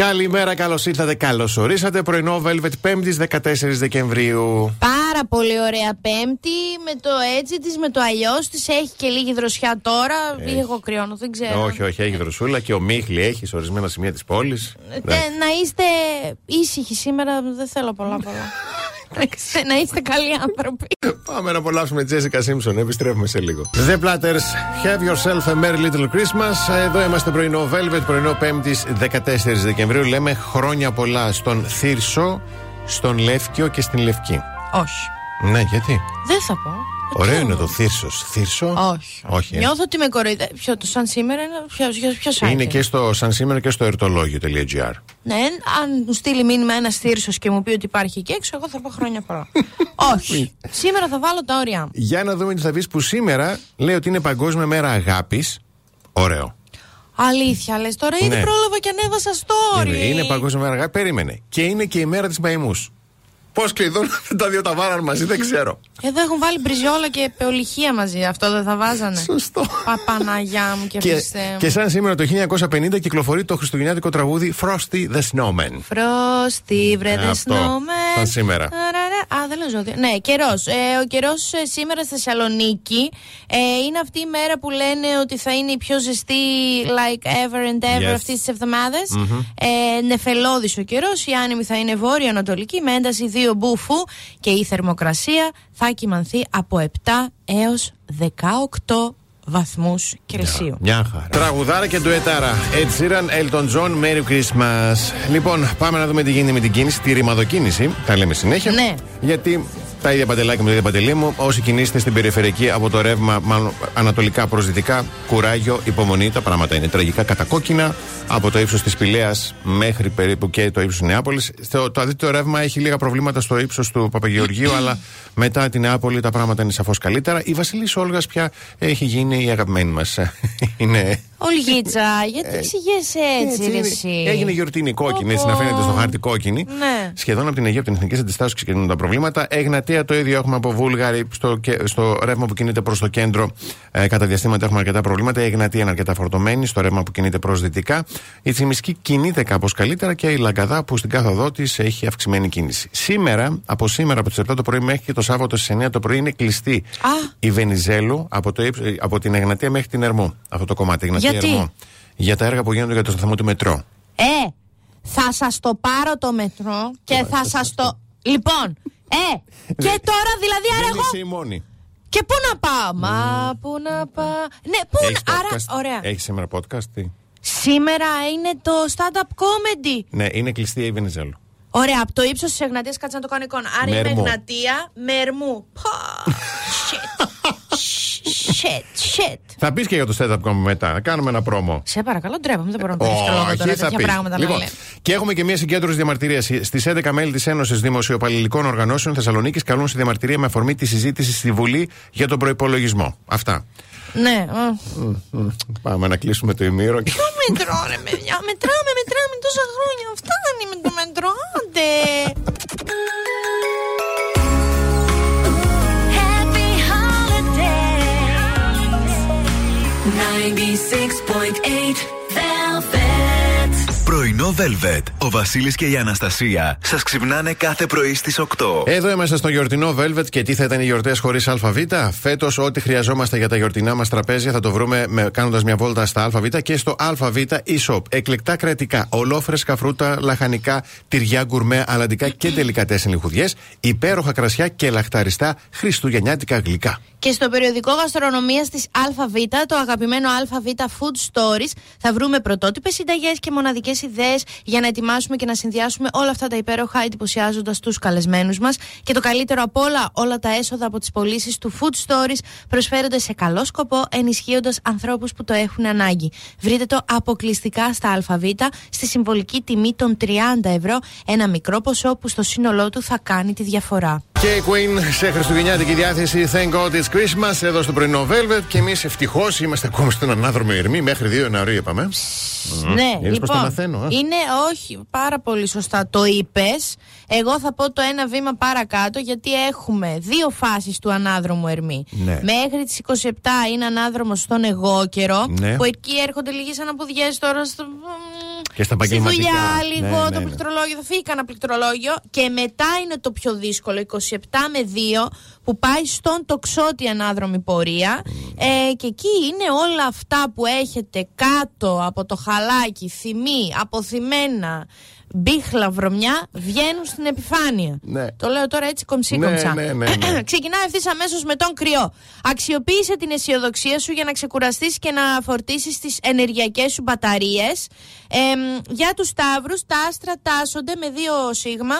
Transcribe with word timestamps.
Καλημέρα, 0.00 0.54
καλώς 0.54 0.86
ήρθατε, 0.86 1.14
καλώς 1.14 1.56
ορίσατε. 1.56 2.02
Πρωινό 2.02 2.42
Velvet 2.46 2.88
5η 2.88 3.26
14 3.28 3.38
Δεκεμβρίου. 3.70 4.76
Πάρα 4.78 5.26
πολύ 5.28 5.60
ωραία 5.60 5.98
Πέμπτη. 6.00 6.58
Με 6.84 7.00
το 7.00 7.10
έτσι 7.38 7.58
της, 7.58 7.78
με 7.78 7.88
το 7.88 8.00
αλλιώς 8.00 8.48
της. 8.48 8.68
Έχει 8.68 8.90
και 8.96 9.08
λίγη 9.08 9.32
δροσιά 9.32 9.78
τώρα. 9.82 10.16
Ή 10.54 10.58
εγώ 10.58 10.80
κρυώνω, 10.80 11.16
δεν 11.16 11.30
ξέρω. 11.30 11.62
Όχι, 11.62 11.82
όχι, 11.82 12.02
έχει 12.02 12.16
δροσούλα 12.16 12.60
και 12.60 12.74
ο 12.74 12.80
Μίχλι 12.80 13.20
έχεις 13.20 13.48
σε 13.48 13.56
ορισμένα 13.56 13.88
σημεία 13.88 14.12
της 14.12 14.24
πόλης. 14.24 14.74
Ε, 14.90 14.98
να 15.38 15.46
είστε 15.62 15.82
ήσυχοι 16.44 16.94
σήμερα, 16.94 17.42
δεν 17.42 17.66
θέλω 17.66 17.92
πολλά 17.92 18.16
πολλά. 18.16 18.52
να 19.66 19.74
είστε 19.82 20.00
καλοί 20.00 20.32
άνθρωποι. 20.48 20.86
Πάμε 21.24 21.52
να 21.52 21.58
απολαύσουμε 21.58 22.04
Τζέσικα 22.04 22.40
Σίμψον. 22.40 22.78
Επιστρέφουμε 22.78 23.26
σε 23.26 23.40
λίγο. 23.40 23.70
The 23.88 23.98
Platters, 24.04 24.44
have 24.84 25.00
yourself 25.00 25.52
a 25.52 25.54
merry 25.54 25.78
little 25.86 26.08
Christmas. 26.14 26.74
Εδώ 26.86 27.04
είμαστε 27.04 27.30
πρωινό 27.30 27.68
Velvet, 27.72 28.02
πρωινό 28.06 28.38
5η 28.40 28.74
14 29.00 29.18
Δεκεμβρίου. 29.64 30.04
Λέμε 30.04 30.34
χρόνια 30.34 30.92
πολλά 30.92 31.32
στον 31.32 31.64
Θήρσο, 31.64 32.42
στον 32.86 33.18
Λεύκιο 33.18 33.68
και 33.68 33.80
στην 33.80 33.98
Λευκή. 33.98 34.40
Όχι. 34.72 35.50
Ναι, 35.52 35.60
γιατί; 35.60 36.00
Δεν 36.26 36.40
θα 36.46 36.54
πω. 36.54 36.99
Ωραίο 37.12 37.40
είναι 37.40 37.54
το 37.54 37.66
θύρσος. 37.66 38.24
Θύρσο; 38.30 38.74
Όχι. 38.92 39.22
Όχι. 39.26 39.56
ε. 39.56 39.58
Νιώθω 39.58 39.82
ότι 39.82 39.96
με 39.98 40.08
κοροϊδεύει. 40.08 40.54
Ποιο 40.54 40.76
το 40.76 40.86
σαν 40.86 41.06
σήμερα 41.06 41.42
είναι. 41.42 41.52
Ποιο 42.18 42.32
site 42.40 42.50
Είναι 42.50 42.64
και 42.64 42.82
στο 42.82 43.12
σαν 43.12 43.32
σήμερα 43.32 43.60
και 43.60 43.70
στο 43.70 43.84
ερτολόγιο.gr. 43.84 44.92
Ναι, 45.22 45.34
αν 45.82 46.02
μου 46.06 46.12
στείλει 46.12 46.44
μήνυμα 46.44 46.74
ένας 46.74 46.96
θύρσος 46.96 47.38
και 47.38 47.50
μου 47.50 47.62
πει 47.62 47.70
ότι 47.70 47.84
υπάρχει 47.86 48.18
εκεί 48.18 48.32
έξω, 48.32 48.50
εγώ 48.56 48.68
θα 48.68 48.80
πω 48.80 48.88
χρόνια 48.88 49.20
πολλά. 49.20 49.48
Όχι. 50.14 50.52
Σήμερα 50.70 51.08
θα 51.08 51.18
βάλω 51.18 51.44
τα 51.44 51.58
όρια 51.58 51.80
μου. 51.80 51.90
Για 51.94 52.24
να 52.24 52.36
δούμε 52.36 52.54
τι 52.54 52.60
θα 52.60 52.72
πεις 52.72 52.88
που 52.88 53.00
σήμερα 53.00 53.58
λέει 53.76 53.94
ότι 53.94 54.08
είναι 54.08 54.20
Παγκόσμια 54.20 54.66
Μέρα 54.66 54.90
Αγάπης. 54.90 55.58
Ωραίο. 56.12 56.54
Αλήθεια, 57.14 57.78
λες 57.78 57.96
τώρα 57.96 58.16
ήδη 58.16 58.28
Ναι. 58.28 58.40
πρόλαβα 58.42 58.78
και 58.80 58.88
ανέβασα 58.98 59.30
story. 59.34 59.86
Είναι, 59.86 59.96
είναι 59.96 60.24
Παγκόσμια 60.24 60.62
Μέρα 60.62 60.74
Αγάπης. 60.74 60.92
Περίμενε. 61.02 61.40
Και 61.48 61.62
είναι 61.62 61.84
και 61.84 61.98
η 62.00 62.06
μέρα 62.06 62.28
της 62.28 62.38
Μαϊμούς. 62.38 62.90
Πώς 63.60 63.72
κλειδώνουν 63.72 64.10
τα 64.38 64.48
δύο 64.48 64.60
τα 64.62 64.74
βάραν 64.74 65.00
μαζί, 65.04 65.24
δεν 65.24 65.40
ξέρω. 65.40 65.80
Εδώ 66.02 66.20
έχουν 66.20 66.38
βάλει 66.38 66.58
μπριζιόλα 66.60 67.08
και 67.10 67.30
πεολυχία 67.38 67.94
μαζί. 67.94 68.24
Αυτό 68.24 68.50
δεν 68.50 68.62
θα 68.62 68.76
βάζανε. 68.76 69.16
Σωστό. 69.26 69.64
Παπαναγιά 69.84 70.76
μου 70.80 70.86
και 70.86 70.98
Και, 70.98 71.10
Χριστέ 71.12 71.38
μου. 71.52 71.58
και 71.58 71.70
σαν 71.70 71.90
σήμερα 71.90 72.14
το 72.14 72.24
1950 72.70 73.00
κυκλοφορεί 73.00 73.44
το 73.44 73.56
χριστουγεννιάτικο 73.56 74.08
τραγούδι 74.08 74.54
Frosty 74.60 75.08
the 75.14 75.20
Snowman. 75.32 75.80
Φρόστι, 75.88 76.96
βρε 76.98 77.10
Ε, 77.12 77.16
δε 77.16 77.26
αυτό. 77.26 77.54
σνόμε. 77.54 77.92
Σαν 78.16 78.26
σήμερα. 78.26 78.68
Α, 79.34 79.46
δεν 79.48 79.58
λέω 79.58 79.68
ζώδιο. 79.68 79.94
Ναι, 79.96 80.18
καιρός. 80.18 80.66
ο 81.02 81.06
καιρός 81.06 81.50
σήμερα 81.62 82.04
στη 82.04 82.14
Θεσσαλονίκη 82.14 83.10
ε, 83.46 83.56
είναι 83.86 83.98
αυτή 83.98 84.20
η 84.20 84.26
μέρα 84.26 84.58
που 84.58 84.70
λένε 84.70 85.18
ότι 85.22 85.36
θα 85.36 85.54
είναι 85.56 85.72
η 85.72 85.76
πιο 85.76 86.00
ζεστή 86.00 86.34
like 86.84 87.26
ever 87.26 87.72
and 87.72 87.84
ever 87.84 88.10
Yes. 88.10 88.14
αυτής 88.14 88.38
της 88.38 88.48
εβδομάδας. 88.48 89.10
Ε, 89.60 90.00
Νεφελώδης 90.00 90.78
ο 90.78 90.82
καιρός. 90.82 91.26
Η 91.26 91.32
άνεμη 91.32 91.64
θα 91.64 91.78
είναι 91.78 91.94
βόρειο-ανατολική 91.96 92.80
με 92.80 92.92
ένταση 92.92 93.30
2 93.34 93.54
μπούφου 93.56 93.94
και 94.40 94.50
η 94.50 94.64
θερμοκρασία 94.64 95.50
θα 95.72 95.90
κοιμανθεί 95.90 96.44
από 96.50 96.78
7 97.04 97.10
έως 97.44 97.92
18 98.18 99.14
βαθμούς 99.50 100.14
Κελσίου. 100.26 100.76
Μια 100.80 101.06
χαρά. 101.12 101.26
Τραγουδάρα 101.30 101.86
και 101.86 101.98
ντουετάρα. 101.98 102.54
Ed 102.72 103.02
Sheeran, 103.02 103.52
Elton 103.52 103.64
John, 103.76 103.90
Merry 103.90 104.32
Christmas. 104.32 104.96
Λοιπόν, 105.30 105.68
πάμε 105.78 105.98
να 105.98 106.06
δούμε 106.06 106.22
τι 106.22 106.30
γίνεται 106.30 106.52
με 106.52 106.60
την 106.60 106.72
κίνηση, 106.72 107.00
τη 107.00 107.12
ρημαδοκίνηση. 107.12 107.90
Τα 108.06 108.16
λέμε 108.16 108.34
συνέχεια. 108.34 108.72
Ναι. 108.72 108.94
Γιατί 109.20 109.64
τα 110.02 110.12
ίδια 110.12 110.26
παντελάκια 110.26 110.62
με 110.62 110.70
τα 110.70 110.76
ίδια 110.76 110.90
παντελή 110.90 111.14
μου. 111.14 111.34
Όσοι 111.36 111.60
κινείστε 111.60 111.98
στην 111.98 112.12
περιφερειακή 112.12 112.70
από 112.70 112.90
το 112.90 113.00
ρεύμα, 113.00 113.40
μάλλον 113.42 113.72
ανατολικά 113.94 114.46
προς 114.46 114.66
δυτικά, 114.66 115.04
κουράγιο, 115.26 115.80
υπομονή. 115.84 116.30
Τα 116.30 116.40
πράγματα 116.40 116.74
είναι 116.74 116.88
τραγικά 116.88 117.22
κατακόκκινα. 117.22 117.94
Από 118.26 118.50
το 118.50 118.58
ύψος 118.58 118.82
της 118.82 118.96
Πηλαίας 118.96 119.54
μέχρι 119.62 120.08
περίπου 120.08 120.50
και 120.50 120.70
το 120.70 120.80
ύψος 120.80 120.98
της 120.98 121.08
Νεάπολης. 121.08 121.50
Το, 121.70 121.90
το 121.90 122.00
αδίτητο 122.00 122.30
ρεύμα 122.30 122.60
έχει 122.60 122.80
λίγα 122.80 122.96
προβλήματα 122.96 123.40
στο 123.40 123.58
ύψος 123.58 123.90
του 123.90 124.08
Παπαγεωργίου, 124.12 124.72
αλλά 124.72 124.98
μετά 125.34 125.68
την 125.68 125.80
Νεάπολη 125.80 126.20
τα 126.20 126.30
πράγματα 126.30 126.62
είναι 126.62 126.72
σαφώς 126.72 126.98
καλύτερα. 126.98 127.40
Η 127.44 127.52
Βασιλής 127.52 127.96
Όλγας 127.96 128.26
πια 128.26 128.50
έχει 128.78 129.04
γίνει 129.04 129.44
η 129.44 129.50
αγαπημένη 129.50 129.90
μας. 129.90 130.18
είναι. 130.76 131.20
Ολγίτσα, 131.48 132.24
γιατί 132.32 132.56
εξηγέσαι 132.56 133.18
έτσι, 133.46 133.70
ρε 133.70 133.76
είναι. 133.76 133.86
εσύ. 133.86 134.24
Έγινε 134.26 134.50
γιορτίνη 134.50 134.92
κόκκινη, 134.92 135.32
έτσι 135.32 135.46
να 135.46 135.56
φαίνεται 135.56 135.82
στο 135.82 135.92
χάρτη 135.92 136.18
κόκκινη. 136.18 136.64
Ναι. 136.78 137.12
Σχεδόν 137.14 137.46
από 137.46 137.54
την 137.54 137.64
Αιγαία, 137.66 137.80
από 137.80 137.88
την 137.88 137.94
Εθνική 137.98 138.14
Αντιστάσεω 138.20 138.54
ξεκινούν 138.54 138.86
τα 138.88 138.96
προβλήματα. 138.96 139.46
Εγνατία 139.50 140.04
το 140.04 140.14
ίδιο 140.14 140.38
έχουμε 140.38 140.56
από 140.56 140.70
Βούλγαρη 140.72 141.28
στο, 141.32 141.56
και- 141.56 141.78
στο 141.84 142.18
ρεύμα 142.24 142.46
που 142.46 142.54
κινείται 142.54 142.80
προς 142.80 142.98
το 142.98 143.08
κέντρο. 143.08 143.50
Ε, 143.90 144.06
κατά 144.06 144.26
διαστήματα 144.26 144.64
έχουμε 144.64 144.80
αρκετά 144.80 145.00
προβλήματα. 145.00 145.42
Η 145.42 145.44
Εγνατία 145.44 145.80
είναι 145.80 145.90
αρκετά 145.90 146.14
φορτωμένη 146.14 146.66
στο 146.66 146.80
ρεύμα 146.80 147.02
που 147.02 147.10
κινείται 147.10 147.38
προς 147.38 147.60
δυτικά. 147.60 148.04
Η 148.42 148.52
Τσιμισκή 148.52 148.96
κινείται 149.02 149.42
κάπως 149.42 149.72
καλύτερα 149.72 150.14
και 150.14 150.26
η 150.30 150.36
Λαγκαδά 150.36 150.84
που 150.84 150.96
στην 150.96 151.10
κάθοδό 151.10 151.50
της 151.50 151.78
έχει 151.78 152.06
αυξημένη 152.06 152.48
κίνηση. 152.48 152.88
Σήμερα, 152.92 153.58
από 153.66 153.88
σήμερα 153.88 154.20
από 154.20 154.28
τις 154.28 154.38
7 154.38 154.54
το 154.56 154.62
πρωί 154.62 154.80
μέχρι 154.80 155.02
και 155.04 155.12
το 155.12 155.20
Σάββατο 155.20 155.56
στις 155.56 155.76
9 155.76 155.90
το 155.90 155.98
πρωί 156.00 156.16
είναι 156.16 156.30
κλειστή 156.30 156.82
Α. 157.00 157.08
η 157.38 157.50
Βενιζέλου 157.50 158.26
από, 158.30 158.52
το, 158.52 158.62
ύψ- 158.64 158.84
ε, 158.84 158.94
από 158.98 159.18
την 159.18 159.34
Εγνατία 159.34 159.70
μέχρι 159.70 159.88
την 159.88 160.02
Ερμού. 160.02 160.34
Αυτό 160.48 160.64
το 160.64 160.74
κομμάτι. 160.74 161.10
Εγνατία 161.30 161.48
Γιατί; 161.48 161.56
Ερμού. 161.56 161.72
Για 162.16 162.36
τα 162.36 162.44
έργα 162.44 162.62
που 162.62 162.72
γίνονται 162.72 162.92
για 162.92 163.02
το 163.02 163.10
σταθμό 163.10 163.34
του 163.34 163.44
μετρό. 163.44 163.82
Ε, 164.14 164.48
θα 165.02 165.32
σας 165.32 165.60
το 165.60 165.74
πάρω 165.74 166.18
το 166.18 166.32
μετρό 166.32 166.90
και 167.04 167.24
θα 167.30 167.44
σας 167.44 167.74
το. 167.74 167.98
Λοιπόν, 168.22 168.64
ε, 169.08 169.36
και 169.84 170.00
τώρα 170.04 170.32
δηλαδή 170.40 170.68
άρα 170.78 170.86
Δεν 170.86 170.90
εγώ. 170.96 171.00
είσαι 171.12 171.18
η 171.18 171.24
μόνη. 171.24 171.64
Και 172.08 172.22
πού 172.22 172.34
να 172.50 172.58
πάω, 172.58 172.94
Μα 172.94 173.50
πού 173.60 173.76
να 173.82 174.06
πάω; 174.06 174.26
Ναι, 174.64 174.78
πού 174.90 174.98
Έχεις 175.02 175.22
να. 175.26 175.32
Άρα, 175.34 175.48
podcast? 175.52 175.76
ωραία. 175.76 176.00
Έχεις 176.02 176.22
σήμερα 176.22 176.46
podcast, 176.52 176.84
τι; 176.94 177.04
Σήμερα 177.40 178.06
είναι 178.34 178.50
το 178.62 178.72
stand-up 178.96 179.28
comedy. 179.44 180.04
Ναι, 180.10 180.26
είναι 180.32 180.52
κλειστή 180.52 180.82
η 180.84 180.92
Βενιζέλου. 180.92 181.34
Ωραία, 181.70 181.98
από 182.02 182.12
το 182.12 182.22
ύψος 182.22 182.50
της 182.50 182.60
Εγνατίας 182.60 182.96
κάτσε 182.96 183.16
να 183.16 183.22
το 183.22 183.28
κάνω 183.28 183.44
εικόνα. 183.44 183.68
Άρα 183.82 183.90
είμαι 183.90 184.02
Μερμού. 184.02 184.24
Εγνατία 184.24 184.90
με 184.94 185.12
ερμού. 185.12 185.66
Πα, 188.50 188.56
Shit. 188.62 188.82
Shit, 188.98 189.32
shit. 189.32 189.38
Θα 189.58 189.72
πεις 189.72 189.86
και 189.86 189.94
για 189.94 190.06
το 190.06 190.14
stand-up 190.18 190.38
comedy 190.50 190.54
μετά. 190.64 190.92
Να 190.92 191.00
κάνουμε 191.00 191.30
ένα 191.30 191.42
πρόμο. 191.42 191.82
Σε 191.84 192.02
παρακαλώ, 192.02 192.36
ντρέπομαι, 192.40 192.70
δεν 192.70 192.80
μπορώ 192.80 192.92
να 192.92 192.98
το 192.98 193.04
ρίξω 193.04 193.24
τώρα 193.26 193.42
Όχι, 193.48 193.56
θα 193.56 193.64
τέτοια 193.64 193.88
πεις. 193.96 194.06
πράγματα 194.06 194.36
να 194.36 194.42
Λοιπόν, 194.44 194.58
λέω. 194.58 194.68
και 195.02 195.12
έχουμε 195.12 195.32
και 195.32 195.44
μια 195.44 195.56
συγκέντρωση 195.56 195.96
διαμαρτυρίας. 195.96 196.50
Στις 196.62 196.86
11 196.86 197.12
μέλη 197.12 197.32
της 197.32 197.46
Ένωσης 197.46 197.80
Δημοσιοπαλληλικών 197.80 198.66
Οργανώσεων 198.66 199.14
Θεσσαλονίκης 199.14 199.62
καλούν 199.62 199.88
στη 199.88 199.96
διαμαρτυρία 199.96 200.38
με 200.38 200.46
αφορμή 200.46 200.74
τη 200.74 200.86
συζήτηση 200.86 201.32
στη 201.32 201.52
Βουλή 201.52 201.88
για 202.12 202.28
τον 202.28 202.38
προπολογισμό. 202.38 203.16
Αυτά. 203.26 203.64
Ναι, 204.12 204.46
α. 204.50 204.64
Πάμε 205.82 206.08
να 206.08 206.16
κλείσουμε 206.16 206.54
το 206.54 206.64
ημίρο. 206.64 207.02
και- 207.02 207.10
Ποιο 207.10 207.24
μετρό, 207.48 207.74
ρε 207.92 207.98
παιδιά. 208.04 208.34
Μετράμε, 208.48 208.90
μετράμε 209.00 209.34
τόσα 209.44 209.59
Velvet. 224.60 225.09
Ο 225.22 225.30
Βασίλης 225.30 225.74
και 225.74 225.86
η 225.86 225.96
Αναστασία 225.96 226.78
σας 226.82 227.02
ξυπνάνε 227.02 227.52
κάθε 227.52 227.86
πρωί 227.86 228.14
στις 228.14 228.38
8. 228.38 228.44
Εδώ 228.86 229.10
είμαστε 229.10 229.36
στο 229.36 229.48
γιορτινό 229.48 229.94
Velvet 229.98 230.28
και 230.28 230.42
τι 230.42 230.54
θα 230.54 230.64
ήταν 230.64 230.80
οι 230.80 230.84
γιορτές 230.84 231.18
χωρίς 231.18 231.48
ΑΒ; 231.48 231.76
Φέτος, 232.20 232.58
ό,τι 232.58 232.80
χρειαζόμαστε 232.80 233.36
για 233.36 233.48
τα 233.48 233.56
γιορτινά 233.56 233.94
μας 233.94 234.08
τραπέζια 234.08 234.52
θα 234.52 234.60
το 234.60 234.70
βρούμε 234.70 235.06
κάνοντας 235.32 235.64
μια 235.64 235.76
βόλτα 235.76 236.06
στα 236.06 236.24
ΑΒ 236.24 236.46
και 236.62 236.76
στο 236.76 236.94
ΑΒ 236.98 237.20
e-shop. 237.66 238.02
Εκλεκτά 238.08 238.56
κρατικά, 238.56 239.06
ολόφρεσκα 239.08 239.76
φρούτα, 239.76 240.16
λαχανικά, 240.20 240.84
τυριά, 241.08 241.44
γκουρμέ, 241.44 241.84
αλαντικά 241.86 242.28
και 242.28 242.50
τελικά 242.50 242.84
τέσσερις 242.84 243.14
λιχουδιές, 243.14 243.54
υπέροχα 243.80 244.32
κρασιά 244.32 244.68
και 244.68 244.90
λαχταριστά 244.90 245.56
χριστουγεννιάτικα 245.70 246.58
γλυκά. 246.58 247.00
Και 247.18 247.32
στο 247.32 247.48
περιοδικό 247.48 247.92
γαστρονομίας 247.92 248.68
της 248.68 248.86
ΑΒ, 248.90 249.32
το 249.66 249.76
αγαπημένο 249.76 250.28
ΑΒ 250.28 250.64
Food 250.76 251.32
Stories, 251.32 251.70
θα 251.98 252.12
βρούμε 252.12 252.40
πρωτότυπες 252.40 252.94
συνταγές 252.94 253.38
και 253.38 253.50
μοναδικές 253.50 254.02
ιδέες 254.02 254.44
για 254.64 254.80
να 254.80 254.86
ετοιμάσουμε 254.86 255.08
και 255.36 255.46
να 255.46 255.54
συνδυάσουμε 255.54 256.08
όλα 256.12 256.30
αυτά 256.30 256.46
τα 256.46 256.56
υπέροχα 256.56 257.02
εντυπωσιάζοντας 257.02 257.80
τους 257.80 257.98
καλεσμένους 257.98 258.58
μας. 258.58 258.76
Και 259.02 259.12
το 259.12 259.20
καλύτερο 259.20 259.62
απ' 259.62 259.76
όλα, 259.76 260.10
όλα 260.12 260.38
τα 260.38 260.48
έσοδα 260.48 260.86
από 260.86 260.98
τις 260.98 261.10
πωλήσεις 261.10 261.58
του 261.58 261.72
Food 261.80 262.06
Stories 262.06 262.38
προσφέρονται 262.68 263.18
σε 263.18 263.32
καλό 263.32 263.64
σκοπό, 263.64 264.02
ενισχύοντας 264.10 264.78
ανθρώπους 264.82 265.32
που 265.32 265.44
το 265.44 265.52
έχουν 265.54 265.86
ανάγκη. 265.86 266.32
Βρείτε 266.60 266.86
το 266.86 267.00
αποκλειστικά 267.04 267.92
στα 267.92 268.10
ΑΒ 268.28 268.44
στη 268.90 269.06
συμβολική 269.06 269.62
τιμή 269.62 269.94
των 269.94 270.16
30 270.20 270.28
ευρώ, 270.62 270.98
ένα 271.26 271.48
μικρό 271.48 271.80
ποσό 271.80 272.16
που 272.16 272.28
στο 272.28 272.42
σύνολό 272.42 272.88
του 272.88 273.02
θα 273.02 273.18
κάνει 273.22 273.52
τη 273.52 273.62
διαφορά. 273.62 274.22
Και 274.40 274.46
η 274.54 274.62
Queen 274.66 275.02
σε 275.18 275.30
χριστουγεννιάτικη 275.30 275.94
διάθεση 275.94 276.48
Thank 276.52 276.72
God 276.74 276.90
it's 276.90 277.16
Christmas 277.16 277.62
εδώ 277.62 277.82
στο 277.82 277.92
πρωινό 277.92 278.26
Velvet 278.30 278.62
και 278.68 278.78
εμείς 278.78 279.04
ευτυχώς 279.04 279.60
είμαστε 279.60 279.86
ακόμα 279.86 280.10
στον 280.10 280.30
ανάδρομο 280.30 280.70
Ερμή 280.74 281.00
μέχρι 281.00 281.28
2 281.28 281.32
Ιανουαρίου 281.40 281.74
είπαμε. 281.76 282.08
Ναι, 282.94 283.18
Είδες 283.22 283.38
πώς 283.38 283.48
τα 283.48 283.54
λοιπόν. 283.54 283.60
μαθαίνω, 283.60 283.98
α; 283.98 284.06
είναι 284.10 284.36
όχι, 284.72 285.00
πάρα 285.10 285.40
πολύ 285.40 285.66
σωστά 285.68 286.06
το 286.10 286.24
είπες. 286.24 286.96
Εγώ 287.28 287.60
θα 287.60 287.74
πω 287.74 287.92
το 287.92 288.02
ένα 288.10 288.26
βήμα 288.26 288.54
παρακάτω, 288.54 289.18
γιατί 289.18 289.66
έχουμε 289.66 290.16
δύο 290.20 290.50
φάσεις 290.50 290.98
του 290.98 291.12
ανάδρομου 291.12 291.68
Ερμή. 291.68 292.04
Ναι. 292.10 292.40
Μέχρι 292.42 292.84
τις 292.84 292.98
27 292.98 293.30
είναι 293.72 293.84
ανάδρομος 293.84 294.40
στον 294.40 294.64
εγώ 294.64 295.06
καιρό, 295.08 295.46
Ναι. 295.48 295.76
που 295.76 295.84
εκεί 295.84 296.12
έρχονται 296.26 296.50
λίγες 296.50 296.78
αναποδιές 296.80 297.38
τώρα 297.38 297.64
στο. 297.64 297.84
Και 298.74 298.82
στα 298.82 298.94
Στη 298.94 299.04
επαγγελματικά. 299.04 299.42
δουλειά, 299.42 300.00
Ναι, 300.00 300.06
λίγο 300.08 300.24
ναι, 300.24 300.30
το 300.30 300.38
ναι. 300.38 300.44
πληκτρολόγιο. 300.44 300.96
Θα 300.96 301.02
φύγει 301.02 301.22
κανένα 301.22 301.46
πληκτρολόγιο. 301.46 302.14
Και 302.30 302.48
μετά 302.48 302.86
είναι 303.04 303.16
το 303.20 303.30
πιο 303.30 303.54
δύσκολο, 303.54 303.98
27 304.00 304.29
με 304.72 304.90
2, 305.26 305.28
που 305.64 305.78
πάει 305.78 306.06
στον 306.06 306.42
τοξότη 306.46 307.08
ανάδρομη 307.08 307.58
πορεία. 307.58 308.22
Ε, 308.58 308.92
και 308.94 309.06
εκεί 309.06 309.28
είναι 309.44 309.70
όλα 309.70 310.06
αυτά 310.06 310.52
που 310.54 310.66
έχετε 310.66 311.28
κάτω 311.34 312.00
από 312.04 312.24
το 312.24 312.36
χαλάκι, 312.36 313.08
θυμή, 313.08 313.72
αποθυμένα, 313.80 314.86
μπίχλα, 315.34 315.90
βρωμιά, 315.90 316.46
βγαίνουν 316.52 317.04
στην 317.04 317.26
επιφάνεια. 317.26 317.98
Ναι. 318.02 318.26
Το 318.36 318.48
λέω 318.48 318.66
τώρα 318.66 318.86
έτσι 318.86 319.04
κομψή 319.04 319.36
Ναι, 319.36 319.46
κομψά. 319.46 319.74
ναι, 319.74 319.92
ναι, 319.92 320.06
ναι. 320.16 320.42
Ξεκινάει 320.50 320.84
ευθύς 320.84 321.06
αμέσως 321.06 321.44
με 321.44 321.54
τον 321.56 321.74
κρυό. 321.74 322.12
Αξιοποίησε 322.44 323.16
την 323.16 323.30
αισιοδοξία 323.30 323.98
σου 323.98 324.12
για 324.12 324.24
να 324.24 324.32
ξεκουραστείς 324.32 324.98
και 324.98 325.10
να 325.10 325.22
φορτίσεις 325.42 325.98
τις 325.98 326.18
ενεργειακές 326.22 326.92
σου 326.92 327.02
μπαταρίες. 327.02 327.86
για 328.88 329.12
τους 329.16 329.28
Σταύρους, 329.28 329.82
τα 329.86 329.96
άστρα 330.08 330.34
τάσσονται 330.42 330.92
με 330.96 331.10
δύο 331.10 331.32
σίγμα 331.54 331.98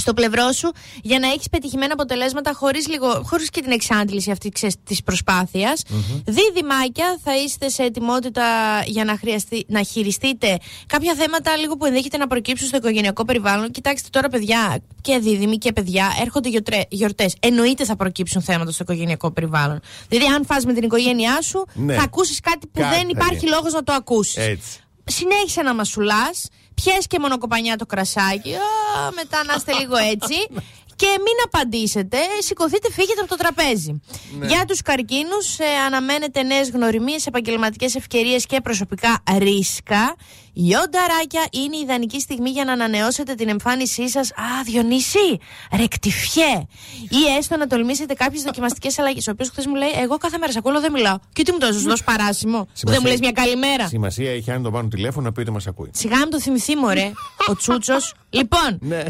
στο 0.00 0.14
πλευρό 0.14 0.52
σου 0.52 0.72
για 1.02 1.18
να 1.18 1.26
έχεις 1.28 1.48
πετυχημένα 1.48 1.92
αποτελέσματα 1.92 2.52
χωρίς, 2.54 2.88
λίγο, 2.88 3.22
χωρίς 3.24 3.50
και 3.50 3.60
την 3.62 3.70
εξάντληση 3.72 4.30
αυτή 4.30 4.48
ξέρεις, 4.48 4.74
της 4.84 5.02
προσπάθειας. 5.02 5.82
Δίδυμάκια 6.24 7.18
θα 7.24 7.36
είστε 7.36 7.68
σε 7.68 7.82
ετοιμότητα 7.82 8.44
για 8.86 9.04
να, 9.04 9.16
χρειαστεί, 9.16 9.64
να 9.68 9.82
χειριστείτε 9.82 10.58
κάποια 10.86 11.14
θέματα 11.14 11.56
λίγο 11.56 11.76
που 11.76 11.84
ενδέχεται 11.84 12.16
να 12.16 12.26
προκύψουν 12.26 12.66
στο 12.66 12.76
οικογενειακό 12.76 13.24
περιβάλλον. 13.24 13.70
Κοιτάξτε 13.70 14.08
τώρα 14.10 14.28
παιδιά 14.28 14.78
και 15.00 15.18
δίδυμοι 15.18 15.58
και 15.58 15.72
παιδιά 15.72 16.06
έρχονται 16.20 16.48
γιορτρέ- 16.48 16.86
γιορτές. 16.88 17.34
Εννοείται 17.40 17.84
θα 17.84 17.96
προκύψουν 17.96 18.42
θέματα 18.42 18.70
στο 18.70 18.82
οικογενειακό 18.82 19.30
περιβάλλον. 19.30 19.80
Δηλαδή 20.08 20.32
αν 20.32 20.44
φας 20.44 20.64
με 20.64 20.72
την 20.72 20.82
οικογένειά 20.82 21.40
σου 21.42 21.66
Ναι. 21.74 21.94
θα 21.94 22.02
ακούσεις 22.02 22.40
κάτι 22.40 22.66
που 22.66 22.80
Κάτι 22.80 22.94
δεν 22.94 23.02
θα 23.04 23.08
υπάρχει 23.10 23.34
γίνει. 23.38 23.50
λόγος 23.50 23.72
να 23.72 23.82
το 23.82 23.92
ακούσεις 23.92 24.36
Έτσι. 24.36 24.78
συνέχισε 25.04 25.62
να 25.62 25.74
μασουλάς, 25.74 26.48
πιες 26.82 27.06
και 27.06 27.18
μονοκοπανιά 27.18 27.76
το 27.76 27.86
κρασάκι, 27.86 28.54
α, 28.54 29.10
μετά 29.14 29.44
να 29.44 29.54
είστε 29.56 29.72
λίγο 29.72 29.96
έτσι. 29.96 30.34
Και 31.00 31.06
μην 31.06 31.34
απαντήσετε, 31.44 32.18
σηκωθείτε, 32.38 32.90
φύγετε 32.92 33.20
από 33.20 33.28
το 33.28 33.36
τραπέζι. 33.36 34.00
Για 34.42 34.64
τους 34.64 34.82
καρκίνους 34.82 35.58
ε, 35.58 35.64
αναμένετε 35.86 36.42
νέες 36.42 36.70
γνωριμίες, 36.70 37.26
επαγγελματικές 37.26 37.94
ευκαιρίες 37.94 38.46
και 38.46 38.60
προσωπικά 38.60 39.22
ρίσκα. 39.38 40.16
Λιονταράκια 40.52 41.44
είναι 41.50 41.76
η 41.76 41.80
ιδανική 41.80 42.20
στιγμή 42.20 42.50
για 42.50 42.64
να 42.64 42.72
ανανεώσετε 42.72 43.34
την 43.34 43.48
εμφάνισή 43.48 44.08
σας. 44.08 44.30
Α, 44.30 44.44
Διονύση, 44.64 45.38
ρεκτιφιέ. 45.76 46.66
Ή 47.08 47.36
έστω 47.38 47.56
να 47.56 47.66
τολμήσετε 47.66 48.14
κάποιες 48.14 48.42
δοκιμαστικές 48.42 48.98
αλλαγές. 48.98 49.26
Ο 49.26 49.30
οποίος 49.30 49.48
χθες 49.48 49.66
μου 49.66 49.74
λέει, 49.74 49.90
εγώ 50.02 50.16
κάθε 50.16 50.38
μέρα 50.38 50.52
σε 50.52 50.58
ακούω, 50.58 50.80
δεν 50.80 50.92
μιλάω. 50.92 51.16
Και 51.32 51.42
τι 51.42 51.52
μου 51.52 51.58
το 51.58 51.66
έδωσες, 51.66 51.84
δώσ' 51.86 52.02
παράσημο. 52.04 52.64
που 52.80 52.90
δεν 52.90 52.98
μου 53.02 53.08
λες 53.08 53.18
μια 53.18 53.32
καλημέρα. 53.32 53.88
Σημασία 53.88 54.30
έχει 54.32 54.50
αν 54.50 54.62
τον 54.62 54.72
πάρουν 54.72 54.90
τηλέφωνο 54.90 55.26
να 55.26 55.32
πει 55.32 55.40
ότι 55.40 55.50
μας 55.50 55.66
ακούει. 55.66 55.90
Σιγά 55.94 56.16
μην 56.18 56.30
το 56.30 56.40
θυμηθεί, 56.40 56.76
μωρέ, 56.76 57.12
ο 57.48 57.56
Τσούτσος. 57.56 58.14
λοιπόν, 58.30 58.78
Ναι. 58.80 58.96
ε, 58.98 59.04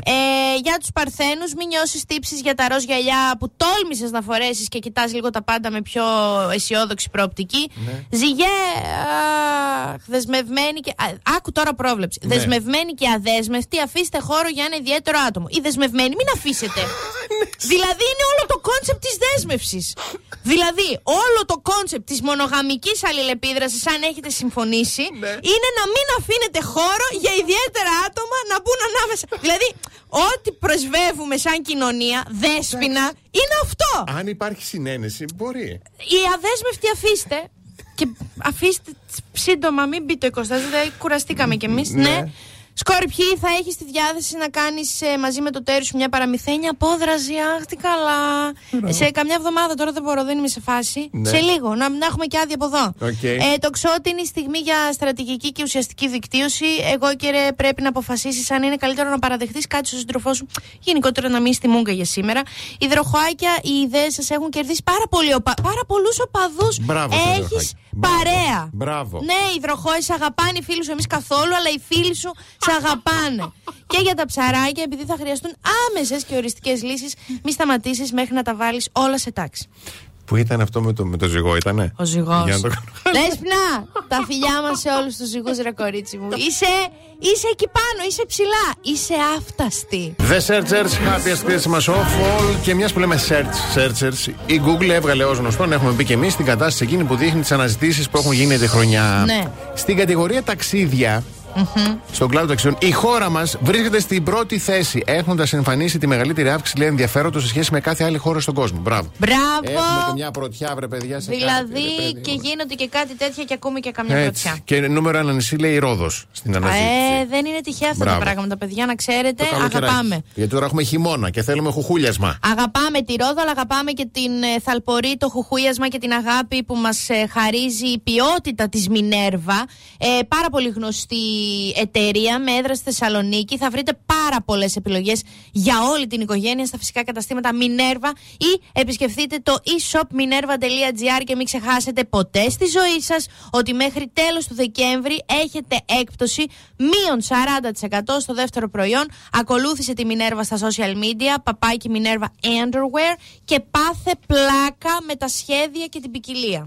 για 0.63 0.77
τους 0.81 0.89
Παρθένους, 0.95 1.55
μην 1.57 1.67
νιώσεις 1.67 2.05
τύψεις 2.05 2.41
για 2.41 2.55
τα 2.55 2.69
ροζ 2.69 2.83
γυαλιά 2.85 3.37
που 3.39 3.53
τόλμησες 3.57 4.11
να 4.11 4.21
φορέσεις 4.23 4.69
και 4.69 4.79
κοιτάς 4.79 5.13
λίγο 5.15 5.31
τα 5.31 5.43
πάντα 5.43 5.71
με 5.71 5.83
πιο 5.83 6.03
αισιόδοξη 6.55 7.11
προοπτική. 7.11 7.71
Ναι. 7.87 8.05
Ζυγέ, 8.19 8.45
αχ, 9.87 10.03
δεσμευμένη 10.07 10.81
και. 10.81 10.91
α, 10.97 11.30
άκου 11.37 11.53
τώρα 11.53 11.75
πρόβλεψη. 11.75 12.19
Ναι. 12.23 12.35
Δεσμευμένη 12.35 12.93
και 13.01 13.07
αδέσμευτη, 13.17 13.81
αφήστε 13.81 14.19
χώρο 14.29 14.49
για 14.49 14.65
ένα 14.69 14.77
ιδιαίτερο 14.77 15.19
άτομο. 15.29 15.47
Η 15.51 15.61
δεσμευμένη, 15.61 16.15
μην 16.21 16.29
αφήσετε. 16.37 16.81
δηλαδή 17.73 18.05
είναι 18.13 18.25
όλο 18.33 18.43
το 18.53 18.59
concept 18.69 19.01
της 19.07 19.17
δέσμευσης. 19.25 19.87
δηλαδή, 20.53 20.89
όλο 21.23 21.41
το 21.53 21.57
concept 21.71 22.07
της 22.11 22.21
μονογαμικής 22.29 23.05
αλληλεπίδρασης, 23.09 23.87
αν 23.87 24.03
έχετε 24.11 24.31
συμφωνήσει, 24.41 25.05
Ναι. 25.23 25.33
είναι 25.53 25.69
να 25.81 25.85
μην 25.95 26.07
αφήνετε 26.19 26.61
χώρο 26.75 27.07
για 27.23 27.33
ιδιαίτερα 27.43 27.93
άτομα 28.07 28.37
να 28.51 28.57
μπουν 28.63 28.81
ανάμεσα. 28.91 29.27
δηλαδή, 29.45 29.69
ό,τι 30.29 30.51
πρεσβεύουμε 30.65 31.37
σαν 31.37 31.63
κοινωνία, 31.69 32.19
δέσποινα, 32.45 33.05
είναι 33.41 33.57
αυτό. 33.67 33.93
Αν 34.19 34.27
υπάρχει 34.27 34.63
συναίνεση, 34.73 35.25
μπορεί. 35.35 35.69
Οι 36.19 36.21
αδέσμευτοι 36.35 36.87
αφήστε. 36.97 37.39
Και 37.95 38.07
αφήστε 38.45 38.91
σύντομα, 39.33 39.87
μην 39.87 40.05
μπει 40.05 40.17
το 40.19 40.29
24, 40.35 40.43
δηλαδή 40.43 40.91
κουραστήκαμε 40.99 41.55
κι 41.55 41.65
εμείς. 41.65 41.91
Ναι. 41.91 42.03
Ναι. 42.03 42.31
Σκόρπιοι, 42.75 43.37
θα 43.41 43.49
έχεις 43.61 43.77
τη 43.77 43.85
διάθεση 43.85 44.37
να 44.37 44.49
κάνεις 44.49 45.01
μαζί 45.21 45.41
με 45.41 45.51
το 45.51 45.63
ταίρι 45.63 45.85
σου 45.85 45.97
μια 45.97 46.09
παραμυθένια 46.09 46.71
απόδραση; 46.71 47.33
Αχ, 47.57 47.65
τι 47.65 47.77
καλά. 47.77 48.21
Σε 48.93 49.11
καμιά 49.11 49.35
εβδομάδα 49.39 49.75
τώρα 49.75 49.93
δεν 49.93 50.03
μπορώ, 50.03 50.25
δεν 50.25 50.39
είμαι 50.39 50.49
σε 50.49 50.61
φάση. 50.61 51.09
Ναι. 51.13 51.29
Σε 51.29 51.39
λίγο, 51.41 51.69
να, 51.75 51.89
να 51.89 52.07
έχουμε 52.07 52.27
και 52.27 52.39
άδεια 52.39 52.55
από 52.61 52.65
εδώ. 52.65 52.85
Οκ. 53.11 53.23
Ε, 53.23 53.59
τοξότη 53.61 54.11
είναι 54.11 54.21
η 54.21 54.27
στιγμή 54.27 54.59
για 54.59 54.93
στρατηγική 54.93 55.53
και 55.53 55.63
ουσιαστική 55.63 56.09
δικτύωση. 56.09 56.67
Αιγόκερε, 56.93 57.53
πρέπει 57.53 57.83
να 57.83 57.89
αποφασίσεις 57.89 58.51
αν 58.51 58.63
είναι 58.63 58.77
καλύτερο 58.77 59.09
να 59.09 59.19
παραδεχτείς 59.19 59.67
κάτι 59.67 59.87
στον 59.87 59.99
σύντροφό 59.99 60.35
σου. 60.35 60.47
Γενικότερα 60.81 61.29
να 61.29 61.41
μείνεις 61.41 61.53
στη 61.53 61.69
μούγκα 61.69 61.93
για 61.93 62.05
σήμερα. 62.05 62.43
Υδροχοάκια, 62.79 63.59
οι 63.63 63.73
ιδέες 63.87 64.15
σας 64.15 64.31
έχουν 64.31 64.51
κερδίσει 64.51 64.83
πάρα, 64.85 65.05
πολύ 65.11 65.35
οπα... 65.35 65.55
πάρα 65.63 65.85
πολλούς 65.87 66.21
οπαδούς. 66.21 66.79
Μπράβο 66.81 67.15
στο 67.15 67.29
Έχεις 67.31 67.43
υδροχοάκι. 67.43 67.77
Μπράβο. 67.93 68.17
παρέα. 68.17 68.71
Μπράβο. 68.73 69.21
Ναι, 69.23 69.41
υδροχόε 69.57 70.01
σε 70.03 70.13
αγαπάνε 70.13 70.59
οι 70.59 70.63
φίλοι 70.63 70.85
σου, 70.85 70.91
εμείς 70.91 71.07
καθόλου, 71.07 71.55
αλλά 71.55 71.69
οι 71.77 71.81
φίλοι 71.89 72.15
σου 72.15 72.31
σε 72.59 72.73
αγαπάνε. 72.79 73.53
και 73.87 73.99
για 74.03 74.15
τα 74.15 74.27
ψαράκια, 74.27 74.83
επειδή 74.83 75.05
θα 75.05 75.17
χρειαστούν 75.21 75.53
άμεσες 75.89 76.25
και 76.25 76.37
οριστικές 76.37 76.83
λύσεις, 76.83 77.15
μη 77.43 77.53
σταματήσεις 77.53 78.13
μέχρι 78.13 78.35
να 78.35 78.43
τα 78.43 78.55
βάλεις 78.55 78.89
όλα 78.93 79.19
σε 79.19 79.33
τάξη. 79.33 79.69
Που 80.31 80.37
ήταν 80.37 80.61
αυτό 80.61 80.81
με 80.81 80.93
το, 80.93 81.05
με 81.05 81.17
το 81.17 81.27
ζυγό, 81.27 81.57
ήτανε; 81.57 81.93
Ο 81.97 82.05
ζυγός. 82.05 82.45
Για 82.45 82.55
να 82.55 82.61
το 82.61 82.69
κάνω. 82.75 83.19
Λέσπνα, 83.19 83.63
τα 84.09 84.25
φιλιά 84.27 84.63
μας 84.63 84.81
σε 84.81 84.89
όλους 85.01 85.17
τους 85.17 85.29
ζυγούς, 85.29 85.59
ρε 85.59 85.73
κορίτσι 85.73 86.17
μου. 86.17 86.29
Είσαι, 86.35 86.73
είσαι 87.19 87.47
εκεί 87.53 87.67
πάνω, 87.79 88.01
είσαι 88.09 88.25
ψηλά. 88.27 88.67
Είσαι 88.81 89.15
άφταστη. 89.37 90.15
The 90.19 90.41
Searchers, 90.49 90.93
Happiest 91.09 91.43
Christmas 91.49 91.85
of 91.95 92.07
All. 92.27 92.57
Και 92.63 92.75
μιας 92.75 92.93
που 92.93 92.99
λέμε 92.99 93.19
search, 93.29 93.79
Searchers, 93.79 94.33
η 94.47 94.61
Google 94.67 94.89
έβγαλε 94.89 95.25
ως 95.25 95.39
γνωστό, 95.39 95.67
να 95.67 95.75
έχουμε 95.75 95.91
μπει 95.91 96.05
και 96.05 96.13
εμείς 96.13 96.33
στην 96.33 96.45
κατάσταση 96.45 96.85
εκείνη 96.85 97.05
που 97.05 97.17
δείχνει 97.17 97.41
τις 97.41 97.53
αναζητήσεις 97.53 98.09
που 98.11 98.19
έχουν 98.19 98.33
γίνει 98.33 98.59
τη 98.59 98.67
χρονιά. 98.69 99.23
Ναι. 99.27 99.43
Στην 99.75 99.97
κατηγορία 99.97 100.43
ταξίδια, 100.43 101.25
στον 102.13 102.29
κλάδο 102.29 102.47
ταξιδιών, 102.47 102.77
η 102.81 102.91
χώρα 102.93 103.31
μας 103.31 103.57
βρίσκεται 103.61 104.01
στην 104.01 104.23
πρώτη 104.23 104.59
θέση, 104.59 105.03
έχοντας 105.07 105.53
εμφανίσει 105.53 105.99
τη 105.99 106.07
μεγαλύτερη 106.07 106.51
αύξηση 106.51 106.79
λέει, 106.79 106.89
ενδιαφέροντος 106.89 107.43
σε 107.43 107.49
σχέση 107.49 107.73
με 107.73 107.81
κάθε 107.81 108.05
άλλη 108.05 108.19
χώρα 108.19 108.41
στον 108.41 108.55
κόσμο. 108.55 108.79
Μπράβο. 108.81 109.11
Μπράβο. 109.19 109.61
Έχουμε 109.63 110.05
και 110.07 110.13
μια 110.15 110.31
πρωτιά, 110.31 110.73
βρε 110.77 110.89
παιδιά, 110.89 111.21
σε 111.21 111.27
κάτι, 111.31 111.39
Δηλαδή 111.39 111.73
ρε 111.73 112.03
παιδί 112.03 112.21
και 112.21 112.31
μου. 112.33 112.41
γίνονται 112.43 112.75
και 112.75 112.89
κάτι 112.89 113.15
τέτοια 113.17 113.45
και 113.45 113.55
ακούμε 113.55 113.81
και 113.81 113.91
καμιά 113.91 114.17
Έτσι. 114.17 114.43
πρωτιά. 114.43 114.61
Και 114.65 114.89
νούμερο 114.89 115.19
ένα 115.19 115.33
νησί 115.33 115.57
λέει 115.57 115.79
Ρόδος 115.79 116.25
στην 116.33 116.57
αναζήτηση. 116.57 116.85
Ε, 117.21 117.27
δεν 117.27 117.47
είναι 117.47 117.61
τυχαία 117.61 117.91
αυτά 117.91 118.05
Μπράβο. 118.05 118.19
τα 118.19 118.25
πράγματα, 118.25 118.57
παιδιά, 118.57 118.87
να 118.87 118.95
ξέρετε. 118.95 119.45
Το 119.45 119.57
καλοκαιράκι. 119.57 119.77
Αγαπάμε. 119.85 120.23
Γιατί 120.35 120.51
τώρα 120.51 120.65
έχουμε 120.65 120.83
χειμώνα 120.83 121.31
και 121.31 121.43
θέλουμε 121.43 121.71
χουχούλιασμα. 121.71 122.39
Αγαπάμε 122.43 123.03
τη 123.03 123.15
Ρόδο, 123.15 123.41
αλλά 123.41 123.51
αγαπάμε 123.51 123.91
και 123.93 124.09
την 124.13 124.43
ε, 124.43 124.61
Θαλπορή, 124.63 125.17
το 125.19 125.29
χουχούιασμα 125.29 125.89
και 125.89 125.99
την 125.99 126.13
αγάπη 126.13 126.63
που 126.63 126.75
μας 126.77 127.09
ε, 127.09 127.27
χαρίζει 127.31 127.87
η 127.87 127.99
ποιότητα 127.99 128.69
της 128.69 128.89
Μινέρβα. 128.89 129.65
Ε, 129.99 130.07
πάρα 130.29 130.49
πολύ 130.51 130.69
γνωστή 130.69 131.17
εταιρεία 131.77 132.39
με 132.39 132.53
έδρα 132.53 132.75
στη 132.75 132.85
Θεσσαλονίκη. 132.85 133.57
Θα 133.57 133.71
βρείτε 133.71 133.99
πάρα 134.07 134.43
πολλές 134.45 134.77
επιλογές 134.77 135.23
για 135.53 135.75
όλη 135.93 136.07
την 136.07 136.21
οικογένεια 136.21 136.67
στα 136.67 136.79
φυσικά 136.79 137.05
καταστήματα 137.05 137.55
Μινέρβα 137.55 138.13
ή 138.39 138.63
επισκεφτείτε 138.73 139.39
το 139.43 139.57
e-shopminerva.gr 139.65 141.23
και 141.25 141.37
μην 141.37 141.45
ξεχάσετε 141.45 142.05
ποτέ 142.05 142.51
στη 142.51 142.67
ζωή 142.67 143.01
σας 143.01 143.27
ότι 143.51 143.75
μέχρι 143.75 144.11
τέλος 144.13 144.47
του 144.47 144.55
Δεκέμβρη 144.55 145.25
έχετε 145.43 145.81
έκπτωση 146.01 146.47
μείον 146.77 147.21
40% 147.91 148.01
στο 148.21 148.35
δεύτερο 148.35 148.69
προϊόν. 148.71 149.09
Ακολούθησε 149.33 149.93
τη 149.93 150.05
Μινέρβα 150.05 150.43
στα 150.43 150.59
social 150.59 150.95
media, 150.95 151.37
παπάκι 151.43 151.89
Μινέρβα 151.89 152.33
Underwear 152.43 153.19
και 153.45 153.61
πάθε 153.71 154.13
πλάκα 154.27 155.03
με 155.07 155.15
τα 155.15 155.29
σχέδια 155.29 155.87
και 155.87 156.01
την 156.01 156.11
ποικιλία. 156.11 156.67